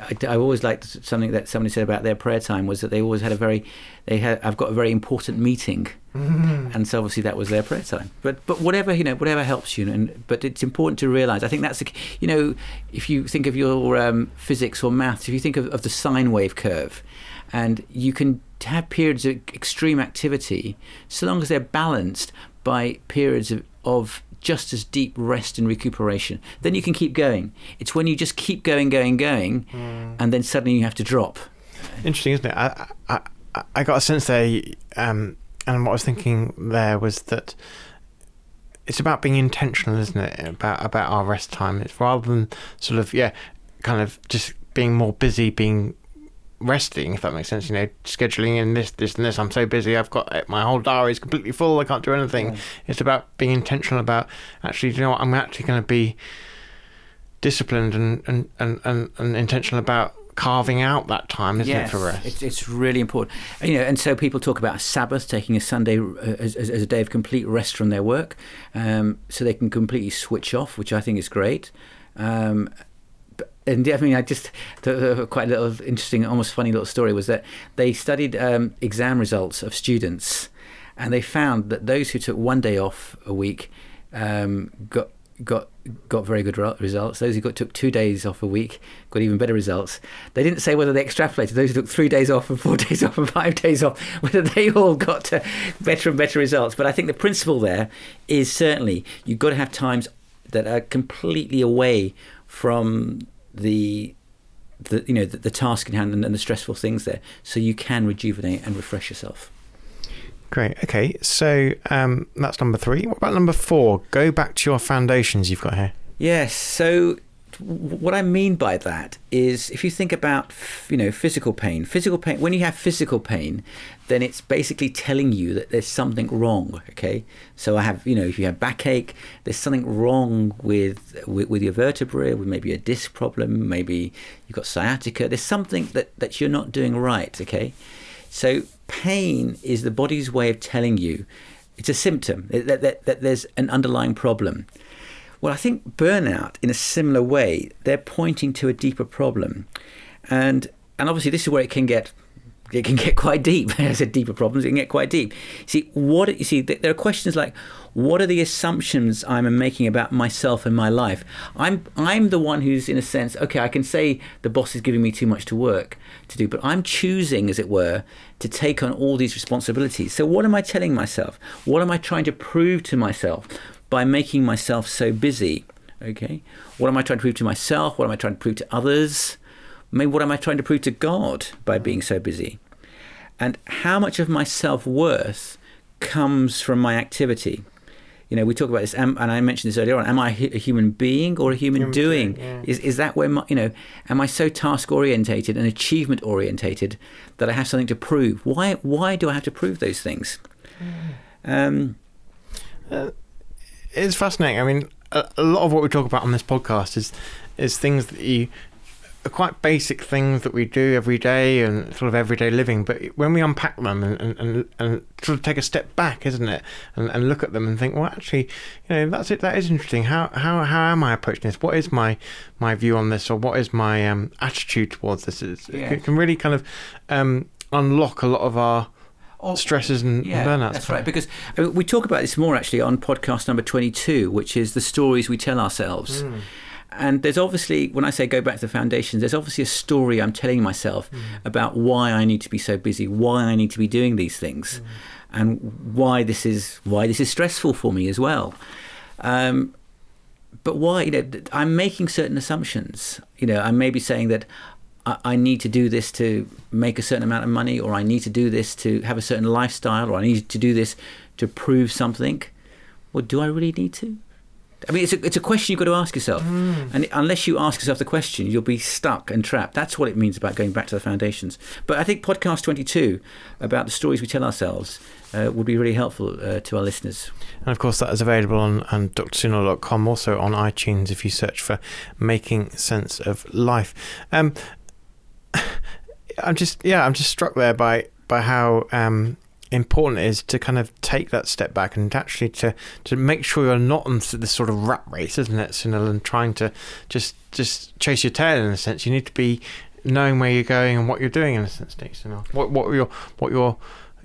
[0.00, 3.00] I, I, always liked something that somebody said about their prayer time was that they
[3.00, 3.64] always had a very,
[4.06, 6.68] they had, I've got a very important meeting, mm-hmm.
[6.74, 8.10] and so obviously that was their prayer time.
[8.22, 11.42] But but whatever you know, whatever helps you, and but it's important to realise.
[11.42, 12.54] I think that's the, you know,
[12.92, 15.90] if you think of your um, physics or maths, if you think of, of the
[15.90, 17.02] sine wave curve,
[17.52, 20.76] and you can have periods of extreme activity,
[21.08, 22.32] so long as they're balanced
[22.64, 26.40] by periods of, of just as deep rest and recuperation.
[26.62, 27.52] Then you can keep going.
[27.78, 30.16] It's when you just keep going, going, going, mm.
[30.18, 31.38] and then suddenly you have to drop.
[32.04, 32.56] Interesting, isn't it?
[32.56, 33.20] I I,
[33.74, 34.60] I got a sense there,
[34.96, 37.54] um, and what I was thinking there was that
[38.86, 40.40] it's about being intentional, isn't it?
[40.40, 41.80] About about our rest time.
[41.82, 42.48] It's rather than
[42.78, 43.32] sort of yeah,
[43.82, 45.94] kind of just being more busy, being
[46.60, 47.68] resting, if that makes sense.
[47.68, 49.38] You know, scheduling in this, this, and this.
[49.38, 49.96] I'm so busy.
[49.96, 51.78] I've got my whole diary is completely full.
[51.78, 52.56] I can't do anything.
[52.86, 54.28] It's about being intentional about
[54.62, 54.92] actually.
[54.92, 55.20] You know what?
[55.20, 56.16] I'm actually going to be
[57.40, 61.90] disciplined and and, and, and, and intentional about carving out that time, isn't yes, it,
[61.90, 62.24] for rest?
[62.24, 63.36] It's, it's really important.
[63.60, 66.70] You know, and so people talk about a Sabbath, taking a Sunday uh, as, as,
[66.70, 68.36] as a day of complete rest from their work,
[68.72, 71.72] um, so they can completely switch off, which I think is great.
[72.14, 72.70] Um,
[73.68, 74.50] and I mean, I just
[74.82, 77.44] quite a little interesting, almost funny little story was that
[77.76, 80.48] they studied um, exam results of students,
[80.96, 83.70] and they found that those who took one day off a week
[84.12, 85.08] um, got
[85.44, 85.68] got
[86.08, 87.18] got very good results.
[87.18, 90.00] Those who got took two days off a week got even better results.
[90.34, 91.50] They didn't say whether they extrapolated.
[91.50, 94.42] Those who took three days off and four days off and five days off, whether
[94.42, 95.30] they all got
[95.80, 96.74] better and better results.
[96.74, 97.90] But I think the principle there
[98.26, 100.08] is certainly you've got to have times
[100.50, 102.14] that are completely away
[102.46, 103.20] from
[103.58, 104.14] the
[104.80, 107.60] the you know the, the task in hand and, and the stressful things there, so
[107.60, 109.50] you can rejuvenate and refresh yourself.
[110.50, 110.82] Great.
[110.82, 113.02] Okay, so um, that's number three.
[113.06, 114.02] What about number four?
[114.10, 115.92] Go back to your foundations you've got here.
[116.16, 116.54] Yes.
[116.54, 117.18] So
[117.58, 120.52] what I mean by that is if you think about
[120.88, 123.62] you know physical pain physical pain when you have physical pain
[124.08, 127.24] then it's basically telling you that there's something wrong okay?
[127.56, 131.62] So I have you know if you have backache there's something wrong with with, with
[131.62, 134.12] your vertebrae with maybe a disc problem maybe
[134.46, 137.72] you've got sciatica there's something that that you're not doing right okay?
[138.30, 141.26] So pain is the body's way of telling you
[141.76, 144.66] it's a symptom that, that, that there's an underlying problem
[145.40, 149.66] Well, I think burnout, in a similar way, they're pointing to a deeper problem,
[150.28, 152.12] and and obviously this is where it can get
[152.70, 153.70] it can get quite deep.
[153.80, 155.32] I said, deeper problems it can get quite deep.
[155.66, 156.60] See what you see.
[156.60, 157.56] There are questions like,
[157.94, 161.24] what are the assumptions I'm making about myself and my life?
[161.56, 163.60] I'm I'm the one who's in a sense okay.
[163.60, 165.98] I can say the boss is giving me too much to work
[166.28, 168.04] to do, but I'm choosing, as it were,
[168.40, 170.12] to take on all these responsibilities.
[170.12, 171.40] So what am I telling myself?
[171.64, 173.48] What am I trying to prove to myself
[173.90, 175.64] by making myself so busy?
[176.00, 176.42] Okay,
[176.76, 177.98] what am I trying to prove to myself?
[177.98, 179.36] What am I trying to prove to others?
[179.90, 182.58] Maybe what am I trying to prove to God by being so busy?
[183.40, 185.58] And how much of my self worth
[186.00, 187.64] comes from my activity?
[188.28, 190.06] You know, we talk about this, and I mentioned this earlier on.
[190.06, 192.36] Am I a human being or a human, human doing?
[192.36, 192.62] yeah.
[192.64, 193.70] Is is that where my, you know?
[194.10, 196.98] Am I so task orientated and achievement orientated
[197.38, 198.44] that I have something to prove?
[198.44, 200.38] Why why do I have to prove those things?
[201.42, 201.96] Um,
[202.90, 203.12] uh,
[203.92, 204.60] it's fascinating.
[204.60, 207.12] I mean, a, a lot of what we talk about on this podcast is
[207.56, 208.48] is things that you
[209.24, 212.84] are quite basic things that we do every day and sort of everyday living.
[212.84, 216.48] But when we unpack them and, and, and, sort of take a step back, isn't
[216.48, 216.62] it,
[216.94, 218.48] and, and look at them and think, well, actually,
[218.88, 219.40] you know, that's it.
[219.40, 220.04] That is interesting.
[220.04, 221.60] How how how am I approaching this?
[221.60, 222.16] What is my
[222.58, 225.42] my view on this, or what is my um, attitude towards this?
[225.42, 226.66] It can really kind of
[227.08, 228.88] um, unlock a lot of our.
[229.40, 230.72] Oh, stresses and yeah, burnouts.
[230.72, 231.04] That's right.
[231.04, 234.74] Because I mean, we talk about this more actually on podcast number 22, which is
[234.74, 236.22] the stories we tell ourselves.
[236.24, 236.40] Mm.
[236.90, 240.20] And there's obviously, when I say go back to the foundations, there's obviously a story
[240.20, 241.20] I'm telling myself mm.
[241.44, 244.38] about why I need to be so busy, why I need to be doing these
[244.38, 244.86] things, mm.
[245.32, 248.54] and why this is why this is stressful for me as well.
[249.20, 249.74] Um,
[250.64, 251.02] but why?
[251.02, 253.20] You know, I'm making certain assumptions.
[253.36, 254.46] You know, I may be saying that
[255.08, 258.02] I, I need to do this to make a certain amount of money, or I
[258.02, 260.96] need to do this to have a certain lifestyle, or I need to do this
[261.38, 262.42] to prove something.
[263.12, 264.18] Well, do I really need to?
[264.88, 266.42] I mean, it's a, it's a question you've got to ask yourself.
[266.44, 266.94] Mm.
[266.94, 269.74] And unless you ask yourself the question, you'll be stuck and trapped.
[269.74, 271.58] That's what it means about going back to the foundations.
[271.86, 273.20] But I think podcast 22
[273.58, 275.00] about the stories we tell ourselves
[275.34, 277.32] uh, would be really helpful uh, to our listeners.
[277.60, 281.60] And of course, that is available on, on drsunil.com, also on iTunes if you search
[281.60, 281.80] for
[282.20, 283.94] Making Sense of Life.
[284.30, 284.54] Um,
[286.42, 288.86] I'm just, yeah, I'm just struck there by, by how.
[288.92, 289.36] Um,
[289.70, 293.44] important it is to kind of take that step back and actually to to make
[293.44, 296.72] sure you're not in this sort of rat race, isn't it, Sunil, and trying to
[297.08, 299.04] just just chase your tail in a sense.
[299.04, 299.60] You need to be
[300.04, 302.52] knowing where you're going and what you're doing in a sense, Sunil.
[302.54, 303.08] What what your
[303.38, 303.76] what your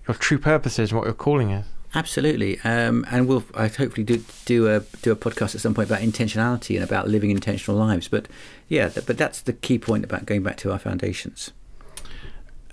[0.07, 1.65] your true purpose is, and what your calling is.
[1.95, 5.89] Absolutely, um, and we'll I hopefully do do a do a podcast at some point
[5.89, 8.07] about intentionality and about living intentional lives.
[8.07, 8.27] But
[8.67, 11.51] yeah, but that's the key point about going back to our foundations.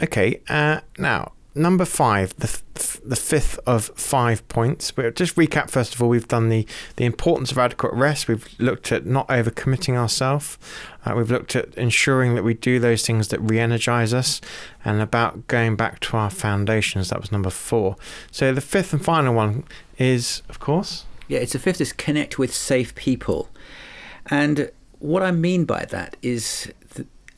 [0.02, 4.90] Okay, uh, now number five, the f- the fifth of five points.
[4.90, 8.28] But just recap first of all, we've done the the importance of adequate rest.
[8.28, 10.58] We've looked at not overcommitting ourselves.
[11.04, 14.40] Uh, we've looked at ensuring that we do those things that re-energize us,
[14.84, 17.10] and about going back to our foundations.
[17.10, 17.96] That was number four.
[18.30, 19.64] So the fifth and final one
[19.98, 23.48] is, of course, yeah, it's the fifth is connect with safe people,
[24.26, 26.70] and what I mean by that is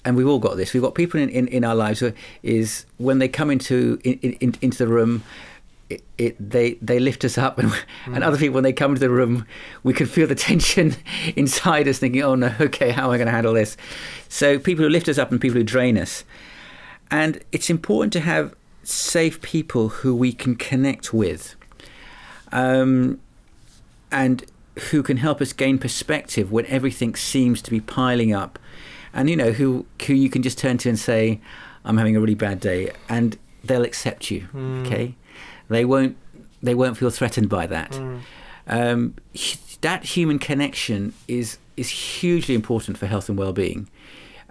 [0.04, 0.72] and we've all got this.
[0.74, 2.12] We've got people in, in, in our lives who
[2.42, 5.22] is when they come into in, in, into the room,
[5.90, 7.84] it, it, they they lift us up, and, mm.
[8.06, 9.46] and other people when they come into the room,
[9.82, 10.96] we can feel the tension
[11.36, 13.76] inside us, thinking, "Oh no, okay, how am I going to handle this?"
[14.28, 16.24] So people who lift us up and people who drain us,
[17.10, 21.54] and it's important to have safe people who we can connect with,
[22.50, 23.20] um,
[24.10, 24.44] and
[24.90, 28.58] who can help us gain perspective when everything seems to be piling up
[29.14, 31.40] and you know who who you can just turn to and say,
[31.84, 34.48] "I'm having a really bad day," and they'll accept you.
[34.54, 34.86] Mm.
[34.86, 35.14] Okay,
[35.68, 36.16] they won't
[36.62, 37.92] they won't feel threatened by that.
[37.92, 38.20] Mm.
[38.66, 39.14] Um,
[39.80, 43.88] that human connection is is hugely important for health and well-being.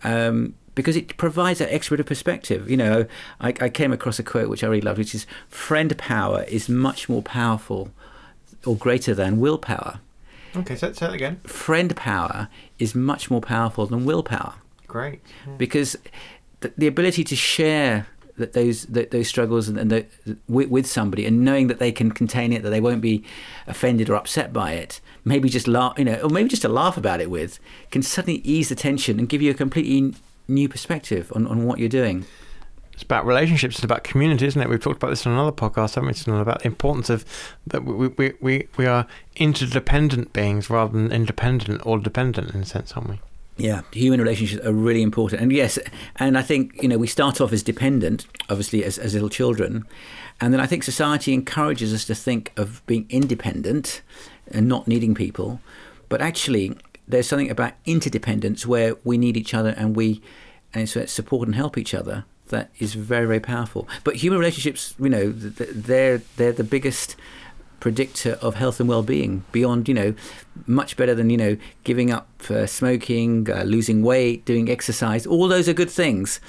[0.04, 2.69] Um, because it provides that extra bit of perspective.
[2.69, 3.06] You know,
[3.39, 6.69] I, I, came across a quote which I really loved, which is friend power is
[6.69, 7.91] much more powerful
[8.65, 10.00] or greater than willpower.
[10.55, 11.39] Okay, say, say that again.
[11.43, 14.55] Friend power is much more powerful than willpower.
[14.87, 15.21] Great.
[15.47, 15.53] Yeah.
[15.57, 15.97] Because
[16.59, 20.05] the, the, ability to share that those that those struggles and, and the,
[20.47, 23.23] with, with, somebody and knowing that they can contain it, that they won't be
[23.67, 26.97] offended or upset by it, maybe just laugh, you know, or maybe just to laugh
[26.97, 27.59] about it with,
[27.89, 30.13] can suddenly ease the tension and give you a completely
[30.47, 32.25] new perspective on, on what you're doing
[33.01, 33.77] it's about relationships.
[33.77, 34.69] It's about community, isn't it?
[34.69, 36.11] We've talked about this on another podcast, haven't we?
[36.11, 37.25] It's about the importance of
[37.65, 42.65] that we, we, we, we are interdependent beings rather than independent or dependent in a
[42.65, 43.19] sense, aren't we?
[43.57, 45.41] Yeah, human relationships are really important.
[45.41, 45.79] And yes,
[46.17, 49.87] and I think, you know, we start off as dependent, obviously, as, as little children.
[50.39, 54.03] And then I think society encourages us to think of being independent
[54.51, 55.59] and not needing people.
[56.07, 60.21] But actually, there's something about interdependence where we need each other and we
[60.71, 63.87] and so support and help each other that is very very powerful.
[64.03, 67.15] But human relationships, you know, they're they're the biggest
[67.79, 70.13] predictor of health and well-being beyond you know
[70.67, 75.25] much better than you know giving up uh, smoking uh, losing weight doing exercise.
[75.25, 76.39] All those are good things.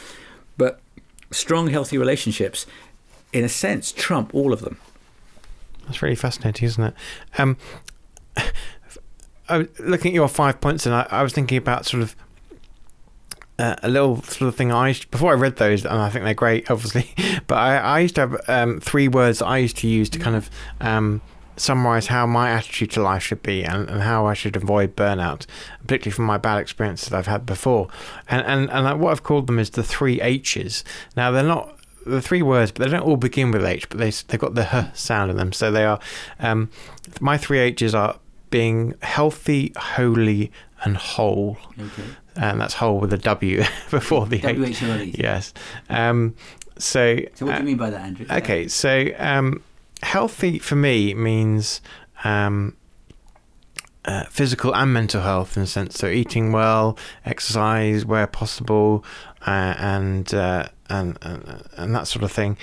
[0.57, 0.81] But
[1.31, 2.67] strong healthy relationships
[3.33, 4.77] in a sense trump all of them.
[5.87, 6.95] That's really fascinating isn't it?
[7.39, 7.57] Um,
[9.49, 12.15] I, looking at your five points and I, I was thinking about sort of
[13.59, 16.25] uh, a little sort of thing I used, before I read those, and I think
[16.25, 17.15] they're great, obviously.
[17.47, 20.37] But I, I used to have um, three words I used to use to kind
[20.37, 21.21] of um,
[21.57, 25.47] summarize how my attitude to life should be and, and how I should avoid burnout,
[25.83, 27.89] particularly from my bad experiences that I've had before.
[28.29, 30.85] And and and what I've called them is the three H's.
[31.17, 34.11] Now they're not the three words, but they don't all begin with H, but they
[34.11, 35.53] they've got the h sound in them.
[35.53, 36.01] So they are
[36.41, 36.71] um,
[37.21, 38.19] my three H's are
[38.51, 40.51] being healthy, holy,
[40.85, 41.59] and whole.
[41.79, 42.03] Okay
[42.37, 45.17] and that's whole with a W before the H.
[45.19, 45.53] Yes.
[45.89, 46.35] Um,
[46.79, 47.19] so.
[47.35, 48.27] So what do you uh, mean by that, Andrew?
[48.31, 49.63] Okay, so um,
[50.03, 51.81] healthy for me means.
[52.25, 52.77] Um,
[54.05, 55.97] uh, physical and mental health in a sense.
[55.97, 59.05] So eating well, exercise where possible,
[59.47, 62.57] uh, and, uh, and, and and that sort of thing.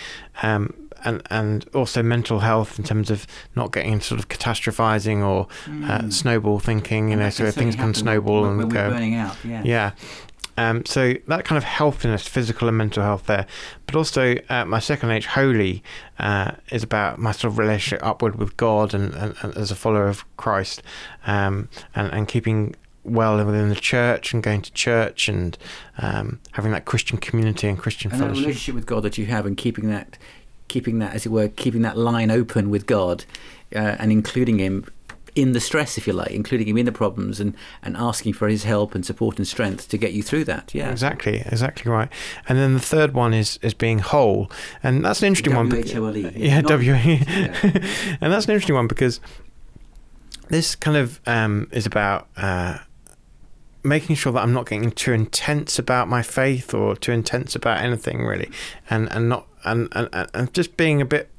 [0.43, 5.26] Um, and and also mental health in terms of not getting into sort of catastrophizing
[5.26, 5.90] or mm.
[5.90, 7.10] uh, snowball thinking.
[7.10, 9.38] You and know, so things can snowball when, and go burning out.
[9.44, 9.62] Yeah.
[9.64, 9.92] Yeah.
[10.58, 13.48] Um, so that kind of healthiness, physical and mental health there,
[13.86, 15.82] but also uh, my second H, holy,
[16.20, 19.76] uh, is about my sort of relationship upward with God and, and, and as a
[19.76, 20.84] follower of Christ,
[21.26, 25.58] um, and and keeping well within the church and going to church and
[25.98, 28.42] um, having that Christian community and Christian and fellowship.
[28.42, 30.18] relationship with God that you have and keeping that
[30.69, 33.25] keeping that, as it were, keeping that line open with God
[33.75, 34.86] uh, and including Him
[35.36, 38.47] in the stress, if you like, including him in the problems and, and asking for
[38.47, 40.73] his help and support and strength to get you through that.
[40.73, 42.10] Yeah, exactly, exactly right.
[42.47, 44.51] And then the third one is is being whole,
[44.84, 46.23] and that's an interesting W-H-O-L-E.
[46.23, 46.34] one.
[46.36, 46.93] Yeah, W.
[46.93, 47.53] Yeah.
[48.21, 49.19] and that's an interesting one because
[50.49, 52.27] this kind of um, is about.
[52.36, 52.79] Uh,
[53.84, 57.80] making sure that I'm not getting too intense about my faith or too intense about
[57.80, 58.50] anything really,
[58.89, 61.30] and and not and, and, and just being a bit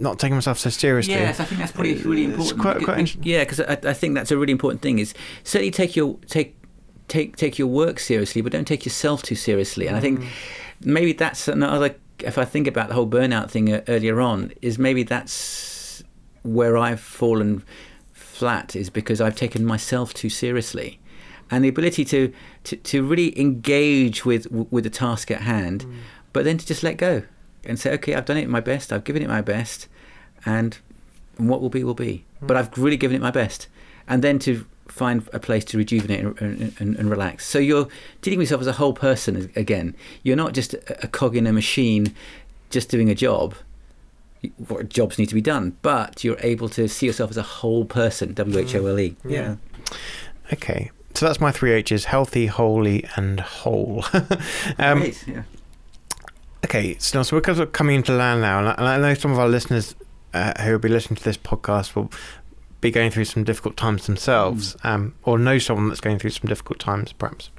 [0.00, 1.14] not taking myself so seriously.
[1.14, 2.60] Yes, I think that's probably really important.
[2.60, 3.16] Quite, quite.
[3.24, 4.98] Yeah, because I, I think that's a really important thing.
[4.98, 6.56] Is certainly take your take
[7.08, 9.86] take take your work seriously, but don't take yourself too seriously.
[9.86, 10.28] And I think mm.
[10.80, 11.96] maybe that's another.
[12.18, 16.04] If I think about the whole burnout thing uh, earlier on, is maybe that's
[16.42, 17.64] where I've fallen
[18.12, 20.98] flat is because I've taken myself too seriously,
[21.52, 22.32] and the ability to
[22.64, 25.84] to, to really engage with with the task at hand.
[25.84, 25.94] Mm
[26.32, 27.22] but then to just let go
[27.64, 29.88] and say, okay, I've done it my best, I've given it my best,
[30.44, 30.78] and
[31.36, 32.24] what will be will be.
[32.42, 32.48] Mm.
[32.48, 33.68] But I've really given it my best,
[34.08, 37.46] and then to find a place to rejuvenate and, and, and, relax.
[37.46, 37.88] So you're
[38.20, 39.94] dealing with yourself as a whole person again.
[40.22, 42.14] You're not just a, a cog in a machine,
[42.68, 43.54] just doing a job.
[44.68, 47.84] What jobs need to be done, but you're able to see yourself as a whole
[47.84, 48.34] person.
[48.34, 49.10] W H O L E.
[49.10, 49.30] Hmm.
[49.30, 49.56] Yeah.
[50.52, 50.90] Okay.
[51.14, 54.04] So that's my three H's: healthy, holy, and whole.
[54.78, 55.26] um, Great.
[55.26, 55.42] Yeah.
[56.64, 59.96] Okay, so, so we're coming into land now, and I, know some of our listeners
[60.32, 62.10] uh, who will be listening to this podcast will
[62.80, 64.88] be going through some difficult times themselves, mm.
[64.88, 67.50] um, or know someone that's going through some difficult times, perhaps.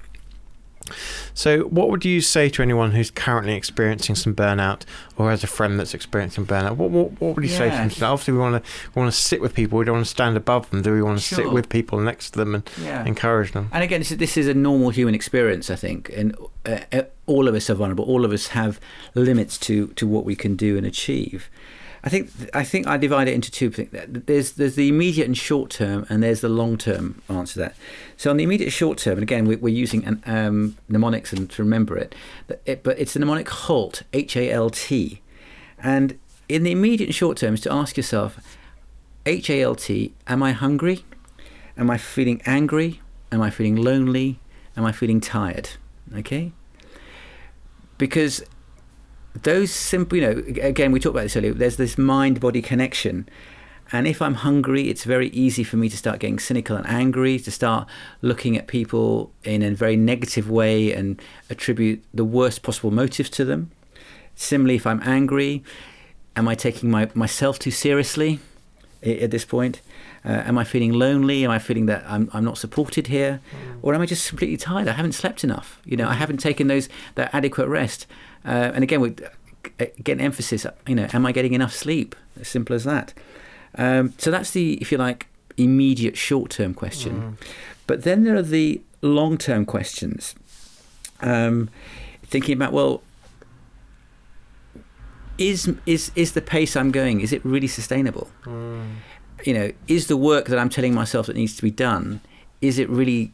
[1.34, 4.84] So, what would you say to anyone who's currently experiencing some burnout,
[5.17, 6.76] or has a friend that's experiencing burnout?
[6.76, 8.12] What what, what would you say to them?
[8.12, 9.80] obviously, we want to we want to sit with people.
[9.80, 10.82] We don't want to stand above them.
[10.82, 11.38] Do we want to sure.
[11.38, 13.06] sit with people next to them and yeah.
[13.06, 13.69] encourage them?
[13.72, 17.04] And again, this is, this is a normal human experience, I think, and uh, uh
[17.26, 18.06] all of us are vulnerable.
[18.06, 18.80] All of us have
[19.15, 21.50] limits to to what we can do and achieve.
[22.04, 23.70] I think I think I divide it into two.
[23.70, 23.89] things.
[23.92, 27.76] There's there's the immediate and short term, and there's the long term answer to that.
[28.18, 31.63] So on the immediate short term, and again we're, using an, um, mnemonics and to
[31.63, 32.13] remember it,
[32.46, 35.22] but it's the mnemonic HALT, H A L T,
[35.78, 38.38] and in the immediate and short term is to ask yourself,
[39.26, 41.06] H A L T, am I hungry?
[41.78, 43.02] Am I feeling angry?
[43.32, 44.39] Am I feeling lonely?
[44.76, 45.70] Am I feeling tired?
[46.16, 46.52] Okay.
[47.97, 48.43] Because
[49.41, 53.27] those simple, you know, again, we talked about this earlier, there's this mind body connection.
[53.91, 57.38] And if I'm hungry, it's very easy for me to start getting cynical and angry,
[57.39, 57.88] to start
[58.21, 63.45] looking at people in a very negative way and attribute the worst possible motives to
[63.45, 63.71] them.
[64.36, 65.63] Similarly, if I'm angry,
[66.36, 68.39] am I taking my, myself too seriously
[69.03, 69.81] at this point?
[70.25, 71.43] Uh, am I feeling lonely?
[71.43, 73.41] Am I feeling that I'm, I'm not supported here?
[73.51, 73.79] Mm.
[73.81, 74.88] Or am I just completely tired?
[74.88, 75.79] I haven't slept enough.
[75.84, 78.07] You know, I haven't taken those that adequate rest.
[78.46, 79.16] Uh, and again, we
[80.04, 80.66] get emphasis.
[80.88, 82.16] You know, am I getting enough sleep?
[82.39, 83.14] As simple as that.
[83.76, 85.28] Um, so that's the, if you like,
[85.58, 87.38] immediate short term question.
[87.86, 90.36] But then there are the long term questions.
[91.22, 91.70] Um,
[92.24, 93.02] thinking about, well,
[95.38, 98.30] is, is, is the pace I'm going, is it really sustainable?
[99.46, 102.22] You know, is the work that I'm telling myself that needs to be done,
[102.62, 103.32] is it really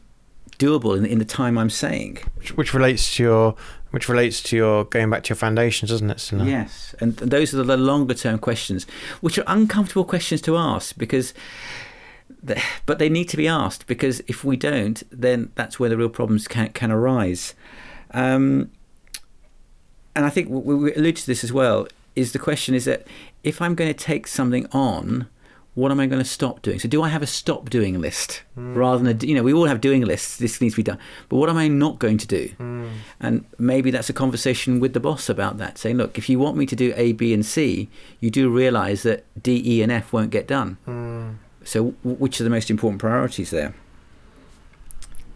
[0.58, 2.18] doable in, in the time I'm saying?
[2.36, 3.56] Which, which relates to your
[3.90, 6.18] which relates to your going back to your foundations, doesn't it?
[6.18, 6.46] Sunil?
[6.46, 8.86] Yes, and those are the longer term questions,
[9.20, 11.34] which are uncomfortable questions to ask because,
[12.86, 16.08] but they need to be asked because if we don't, then that's where the real
[16.08, 17.54] problems can can arise.
[18.12, 18.70] Um,
[20.14, 21.86] and I think we, we allude to this as well.
[22.16, 23.06] Is the question is that
[23.44, 25.28] if I'm going to take something on,
[25.74, 26.78] what am I going to stop doing?
[26.78, 29.66] So do I have a stop doing list rather than a, you know we all
[29.66, 30.36] have doing lists.
[30.36, 30.98] This needs to be done,
[31.28, 32.50] but what am I not going to do?
[33.20, 36.56] And maybe that's a conversation with the boss about that, saying, look, if you want
[36.56, 37.88] me to do A, B, and C,
[38.20, 41.38] you do realise that D, E, and F won't get done.
[41.64, 43.74] So w- which are the most important priorities there?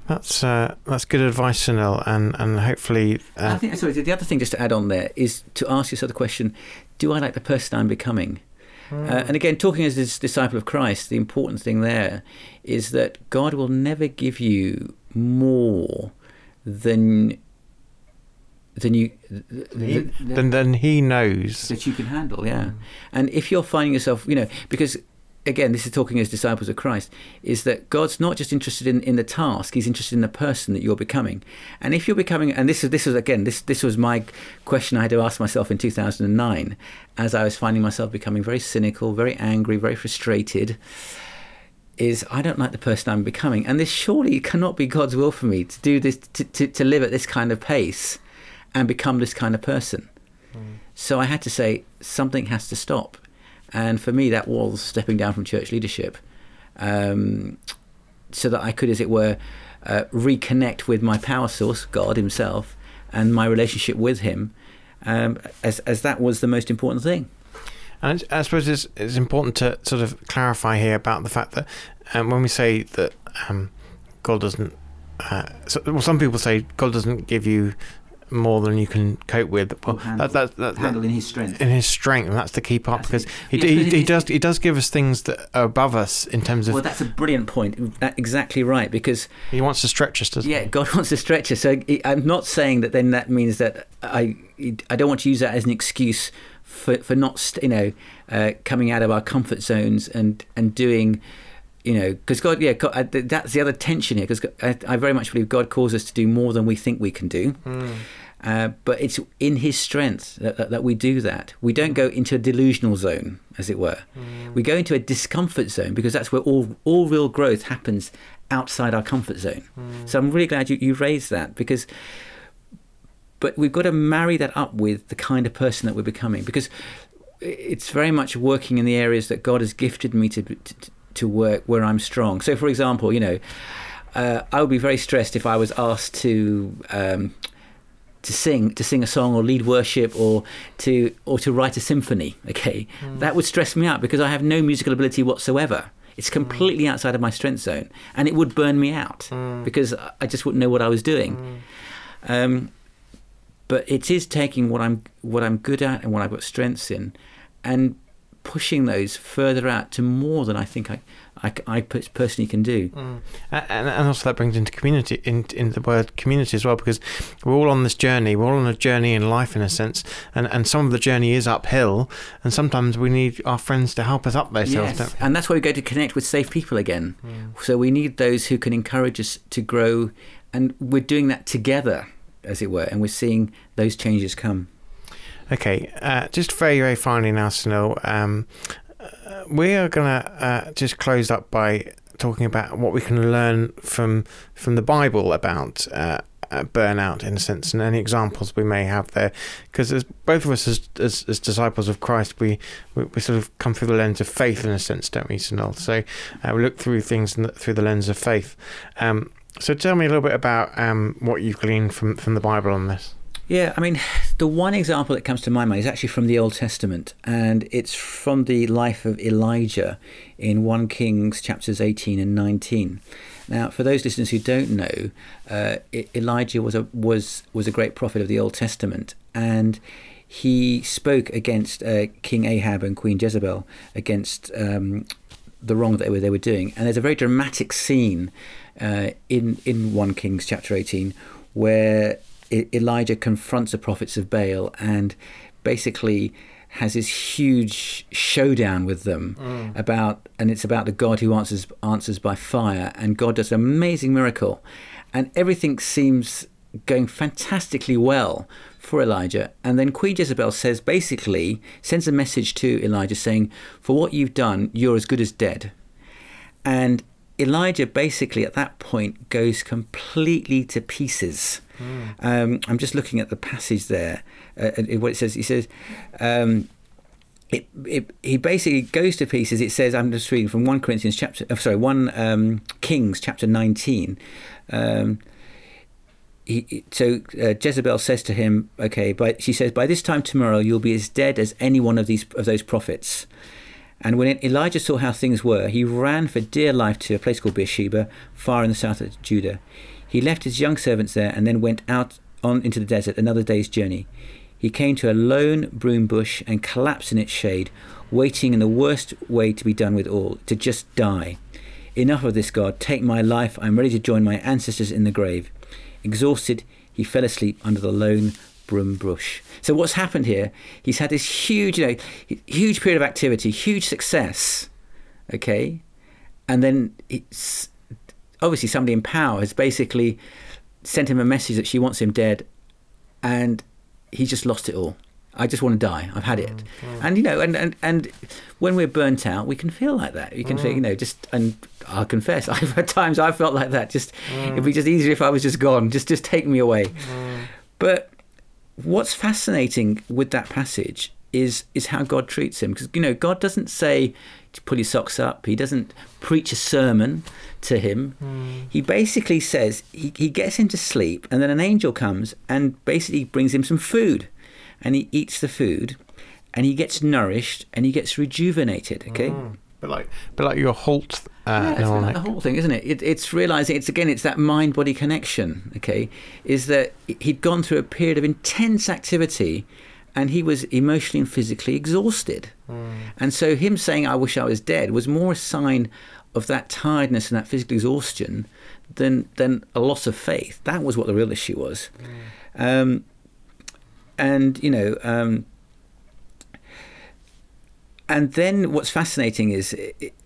[0.06, 4.24] That's uh, that's good advice, Sunil, and and hopefully I uh, think sorry, the other
[4.24, 6.54] thing just to add on there is to ask yourself the question:
[6.98, 8.40] Do I like the person I'm becoming?
[8.94, 12.22] Uh, and again, talking as a disciple of Christ, the important thing there
[12.62, 16.12] is that God will never give you more
[16.64, 17.38] than
[18.76, 21.68] than you than, th- then then he knows.
[21.68, 22.46] that you can handle.
[22.46, 22.70] Yeah,
[23.12, 24.96] and if you're finding yourself, you know, because
[25.46, 29.00] again, this is talking as disciples of Christ, is that God's not just interested in,
[29.02, 31.42] in the task; He's interested in the person that you're becoming.
[31.80, 34.24] And if you're becoming, and this is this was again, this this was my
[34.64, 36.76] question I had to ask myself in 2009,
[37.18, 40.76] as I was finding myself becoming very cynical, very angry, very frustrated.
[41.96, 45.30] Is I don't like the person I'm becoming, and this surely cannot be God's will
[45.30, 48.18] for me to do this, to, to, to live at this kind of pace,
[48.74, 50.08] and become this kind of person.
[50.52, 50.74] Hmm.
[50.96, 53.16] So I had to say something has to stop,
[53.74, 56.16] and for me that was stepping down from church leadership,
[56.78, 57.58] um,
[58.32, 59.36] so that I could, as it were,
[59.84, 62.76] uh, reconnect with my power source, God Himself,
[63.12, 64.54] and my relationship with Him,
[65.04, 67.28] um, as as that was the most important thing.
[68.00, 71.66] And I suppose it's, it's important to sort of clarify here about the fact that
[72.12, 73.14] um, when we say that
[73.48, 73.70] um,
[74.22, 74.74] God doesn't,
[75.20, 77.72] uh, so, well, some people say God doesn't give you
[78.34, 79.72] more than you can cope with.
[79.86, 81.60] Well, that, that, that, that, in His strength.
[81.60, 84.04] in his strength, and that's the key part That's because he, Yes, he, but he
[84.04, 87.00] does he does give us things that are above us in terms of Well, that's
[87.00, 88.00] a brilliant point.
[88.00, 90.64] That, exactly right, because he wants to stretch us, doesn't Yeah, he?
[90.64, 91.60] Yeah, God wants to stretch us.
[91.60, 94.36] So I'm not saying that then that means that I
[94.90, 96.30] I don't want to use that as an excuse
[96.62, 97.92] for for not you know
[98.30, 101.20] uh, coming out of our comfort zones and and doing
[101.84, 105.12] you know because God yeah God, that's the other tension here because I, I very
[105.12, 107.54] much believe God calls us to do more than we think we can do.
[108.44, 111.54] Uh, but it's in His strength that, that, that we do that.
[111.62, 113.98] We don't go into a delusional zone, as it were.
[114.54, 118.12] We go into a discomfort zone because that's where all all real growth happens
[118.50, 119.64] outside our comfort zone.
[120.04, 121.86] So I'm really glad you, you raised that because.
[123.40, 126.44] But we've got to marry that up with the kind of person that we're becoming
[126.44, 126.70] because
[127.40, 130.74] it's very much working in the areas that God has gifted me to to,
[131.14, 132.40] to work where I'm strong.
[132.40, 133.38] So, for example, you know,
[134.14, 137.34] uh, I would be very stressed if I was asked to um,
[138.24, 140.42] to sing to sing a song or lead worship or
[140.78, 142.36] to or to write a symphony.
[142.50, 143.18] Okay, mm.
[143.20, 145.90] that would stress me out because I have no musical ability whatsoever.
[146.16, 146.34] It's mm.
[146.34, 149.64] completely outside of my strength zone, and it would burn me out mm.
[149.64, 151.62] because I just wouldn't know what I was doing.
[152.26, 152.70] Um,
[153.68, 156.90] but it is taking what I'm what I'm good at and what I've got strengths
[156.90, 157.12] in,
[157.62, 157.96] and
[158.42, 161.00] pushing those further out to more than I think I
[161.42, 162.90] I, I personally can do.
[162.90, 163.20] Mm.
[163.50, 167.00] And, and also that brings into community in, in the word community as well because
[167.44, 170.04] we're all on this journey we're all on a journey in life in a sense
[170.34, 172.08] and and some of the journey is uphill
[172.44, 175.34] and sometimes we need our friends to help us up those hills Yes, don't and
[175.34, 177.16] that's why we go to connect with safe people again.
[177.62, 180.10] So we need those who can encourage us to grow,
[180.52, 182.08] and we're doing that together,
[182.42, 184.68] as it were, and we're seeing those changes come.
[185.52, 188.46] Okay, uh, just very, very finally now, Sunil, um,
[189.48, 193.72] we are going to uh, just close up by talking about what we can learn
[193.80, 194.24] from
[194.54, 196.18] from the Bible about uh,
[196.50, 199.32] uh, burnout, in a sense, and any examples we may have there.
[199.70, 202.58] Because as both of us, as, as, as disciples of Christ, we,
[202.94, 205.36] we we sort of come through the lens of faith, in a sense, don't we,
[205.36, 205.76] Sunil?
[205.76, 206.02] So
[206.42, 208.56] uh, we look through things through the lens of faith.
[209.00, 209.30] Um,
[209.60, 212.72] so tell me a little bit about um, what you've gleaned from, from the Bible
[212.72, 213.14] on this.
[213.46, 214.00] Yeah, I mean,
[214.38, 217.68] the one example that comes to my mind is actually from the Old Testament, and
[217.70, 219.98] it's from the life of Elijah
[220.38, 223.00] in 1 Kings chapters 18 and 19.
[223.46, 225.10] Now, for those listeners who don't know,
[225.50, 225.76] uh,
[226.14, 229.78] Elijah was a was was a great prophet of the Old Testament, and
[230.26, 235.04] he spoke against uh, King Ahab and Queen Jezebel, against um,
[235.62, 236.72] the wrong that they were they were doing.
[236.74, 238.32] And there's a very dramatic scene
[238.80, 241.12] uh, in in one Kings chapter 18
[241.52, 242.18] where
[242.72, 245.14] Elijah confronts the prophets of Baal and
[245.62, 246.32] basically
[246.68, 249.78] has this huge showdown with them mm.
[249.78, 253.60] about and it's about the God who answers answers by fire and God does an
[253.60, 254.62] amazing miracle.
[255.12, 256.48] And everything seems
[256.86, 258.48] going fantastically well
[258.80, 259.52] for Elijah.
[259.62, 264.34] And then Queen Jezebel says basically sends a message to Elijah saying for what you've
[264.34, 265.70] done you're as good as dead.
[266.64, 267.02] And
[267.38, 271.60] Elijah basically at that point goes completely to pieces.
[272.20, 274.22] Um, I'm just looking at the passage there.
[274.58, 275.68] Uh, what it says, he says,
[276.20, 276.68] um,
[277.50, 279.60] it, it, he basically goes to pieces.
[279.60, 283.46] It says, I'm just reading from 1 Corinthians chapter, oh, sorry, 1 um, Kings chapter
[283.46, 284.18] 19.
[284.70, 285.18] Um,
[286.44, 290.58] he, so uh, Jezebel says to him, "Okay, by, she says, by this time tomorrow
[290.58, 293.26] you'll be as dead as any one of these of those prophets."
[294.00, 297.40] And when Elijah saw how things were, he ran for dear life to a place
[297.40, 299.58] called Beersheba, far in the south of Judah.
[300.14, 303.42] He left his young servants there and then went out on into the desert another
[303.42, 304.06] day's journey.
[304.56, 307.68] He came to a lone broom bush and collapsed in its shade,
[308.12, 311.38] waiting in the worst way to be done with all, to just die.
[311.96, 312.78] Enough of this, God.
[312.78, 313.58] Take my life.
[313.60, 315.50] I'm ready to join my ancestors in the grave.
[316.04, 316.62] Exhausted,
[316.92, 318.34] he fell asleep under the lone
[318.68, 319.42] broom bush.
[319.62, 320.52] So what's happened here?
[320.80, 321.96] He's had this huge, you know,
[322.46, 324.70] huge period of activity, huge success.
[325.34, 325.80] Okay,
[326.46, 327.68] and then it's
[328.44, 330.18] obviously somebody in power has basically
[330.82, 332.46] sent him a message that she wants him dead,
[333.22, 333.62] and
[334.12, 334.96] he's just lost it all.
[335.36, 336.10] I just want to die.
[336.14, 337.00] I've had it, mm, mm.
[337.02, 338.08] and you know, and, and and
[338.60, 340.36] when we're burnt out, we can feel like that.
[340.36, 340.76] You can feel, mm.
[340.76, 341.56] you know, just and
[341.88, 343.90] I'll confess, I've had times I felt like that.
[343.90, 345.90] Just it'd be just easier if I was just gone.
[345.90, 346.86] Just just take me away.
[347.78, 348.10] But
[348.76, 353.40] what's fascinating with that passage is is how God treats him because you know God
[353.40, 354.14] doesn't say
[354.62, 355.46] pull your socks up.
[355.46, 357.22] He doesn't preach a sermon
[357.62, 358.16] to him.
[358.68, 362.82] He basically says he, he gets him to sleep and then an angel comes and
[362.84, 364.28] basically brings him some food
[364.82, 365.96] and he eats the food
[366.52, 369.04] and he gets nourished and he gets rejuvenated.
[369.08, 369.32] Okay.
[369.80, 371.22] But like, but like your halt.
[371.46, 372.84] Uh, Yeah, it's like the whole thing, isn't it?
[372.86, 373.02] it?
[373.02, 375.72] It's realizing it's again, it's that mind-body connection.
[375.76, 376.08] Okay,
[376.44, 379.66] is that he'd gone through a period of intense activity,
[380.16, 382.50] and he was emotionally and physically exhausted,
[383.18, 385.88] and so him saying "I wish I was dead" was more a sign
[386.34, 388.46] of that tiredness and that physical exhaustion
[388.96, 390.60] than than a loss of faith.
[390.64, 391.90] That was what the real issue was,
[392.56, 393.04] um,
[394.18, 394.96] and you know.
[395.02, 395.46] Um,
[398.06, 399.74] and then what's fascinating is,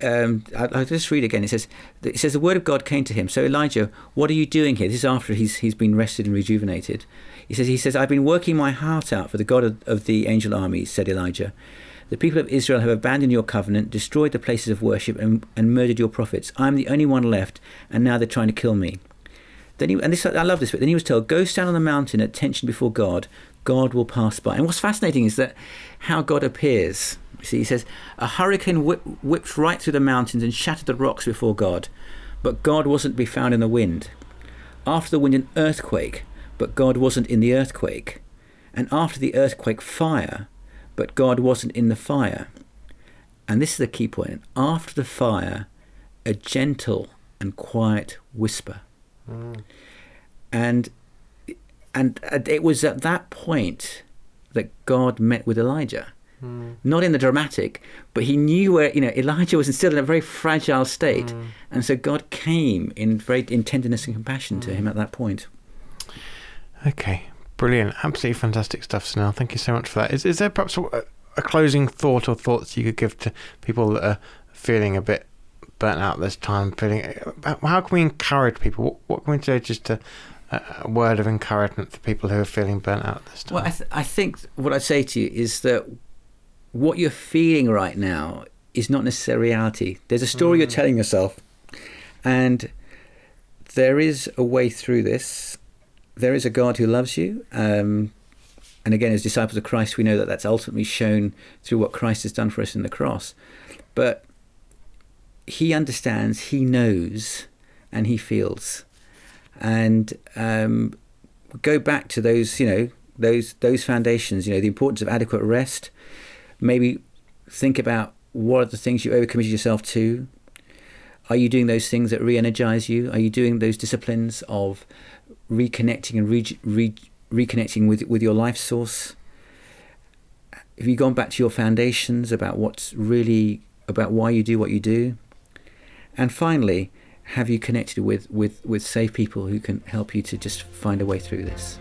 [0.02, 1.44] um, I- I'll just read again.
[1.44, 1.68] It says,
[2.02, 3.28] it says the word of God came to him.
[3.28, 4.88] So Elijah, what are you doing here?
[4.88, 7.04] This is after he's he's been rested and rejuvenated.
[7.48, 10.04] He says, he says, I've been working my heart out for the God of, of
[10.04, 11.52] the angel armies, said Elijah.
[12.10, 15.74] The people of Israel have abandoned your covenant, destroyed the places of worship, and, and
[15.74, 16.52] murdered your prophets.
[16.56, 18.98] I'm the only one left, and now they're trying to kill me.
[19.78, 20.80] Then he, and this I love this bit.
[20.80, 23.28] Then he was told, "Go stand on the mountain at attention before God.
[23.64, 25.54] God will pass by." And what's fascinating is that
[26.00, 27.18] how God appears.
[27.42, 27.84] See, he says,
[28.18, 31.88] "A hurricane whip, whipped right through the mountains and shattered the rocks before God,
[32.42, 34.10] but God wasn't to be found in the wind.
[34.86, 36.24] After the wind, an earthquake,
[36.58, 38.20] but God wasn't in the earthquake.
[38.74, 40.48] And after the earthquake, fire,
[40.96, 42.48] but God wasn't in the fire."
[43.48, 44.42] And this is the key point.
[44.56, 45.66] After the fire,
[46.26, 47.08] a gentle
[47.40, 48.80] and quiet whisper
[49.26, 49.54] hmm.
[50.52, 50.90] and
[51.94, 54.02] and it was at that point
[54.52, 56.08] that God met with Elijah.
[56.40, 56.72] Hmm.
[56.84, 57.82] Not in the dramatic,
[58.14, 61.46] but he knew where you know Elijah was still in a very fragile state, hmm.
[61.70, 65.48] and so God came in very in tenderness and compassion to him at that point.
[66.86, 67.24] Okay,
[67.56, 69.34] brilliant, absolutely fantastic stuff, Sunil.
[69.34, 70.12] Thank you so much for that.
[70.12, 71.04] Is is there perhaps a,
[71.36, 74.18] a closing thought or thoughts you could give to people that are
[74.52, 75.26] feeling a bit
[75.78, 76.72] burnt out this time?
[76.72, 78.84] Feeling uh, uh, how can we encourage people?
[78.84, 79.98] What, what can we do just to
[80.50, 83.56] a a word of encouragement for people who are feeling burnt out this time?
[83.56, 85.84] Well, I, th- I think what I'd say to you is that
[86.72, 89.98] what you're feeling right now is not necessarily reality.
[90.08, 90.72] There's a story you're mm.
[90.72, 91.40] telling yourself,
[92.24, 92.70] and
[93.74, 95.57] there is a way through this.
[96.18, 97.46] There is a God who loves you.
[97.52, 98.12] Um,
[98.84, 102.24] and again, as disciples of Christ, we know that that's ultimately shown through what Christ
[102.24, 103.34] has done for us in the cross.
[103.94, 104.24] But
[105.46, 107.46] He understands, He knows,
[107.92, 108.84] and He feels.
[109.60, 110.94] And um,
[111.62, 114.48] go back to those, you know, those those foundations.
[114.48, 115.90] You know, the importance of adequate rest.
[116.60, 116.98] Maybe
[117.48, 120.26] think about what are the things you overcommitted yourself to.
[121.30, 123.10] Are you doing those things that re-energize you?
[123.12, 124.86] Are you doing those disciplines of
[125.50, 126.94] reconnecting and re- re-
[127.32, 129.16] reconnecting with with your life source?
[130.78, 134.70] Have you gone back to your foundations about what's really about why you do what
[134.70, 135.16] you do?
[136.16, 136.90] And finally,
[137.34, 141.00] have you connected with, with, with safe people who can help you to just find
[141.00, 141.78] a way through this?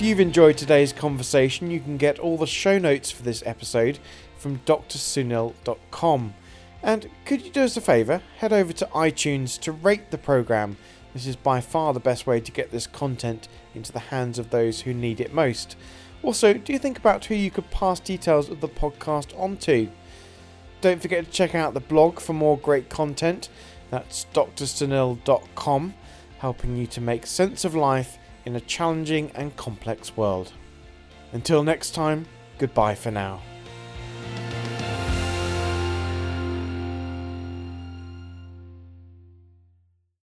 [0.00, 3.98] If you've enjoyed today's conversation, you can get all the show notes for this episode
[4.38, 6.34] from drsunil.com.
[6.82, 8.22] And could you do us a favour?
[8.38, 10.78] Head over to iTunes to rate the programme.
[11.12, 14.48] This is by far the best way to get this content into the hands of
[14.48, 15.76] those who need it most.
[16.22, 19.90] Also, do you think about who you could pass details of the podcast on to?
[20.80, 23.50] Don't forget to check out the blog for more great content.
[23.90, 25.94] That's drsunil.com,
[26.38, 30.52] helping you to make sense of life in a challenging and complex world.
[31.32, 32.26] Until next time,
[32.58, 33.40] goodbye for now.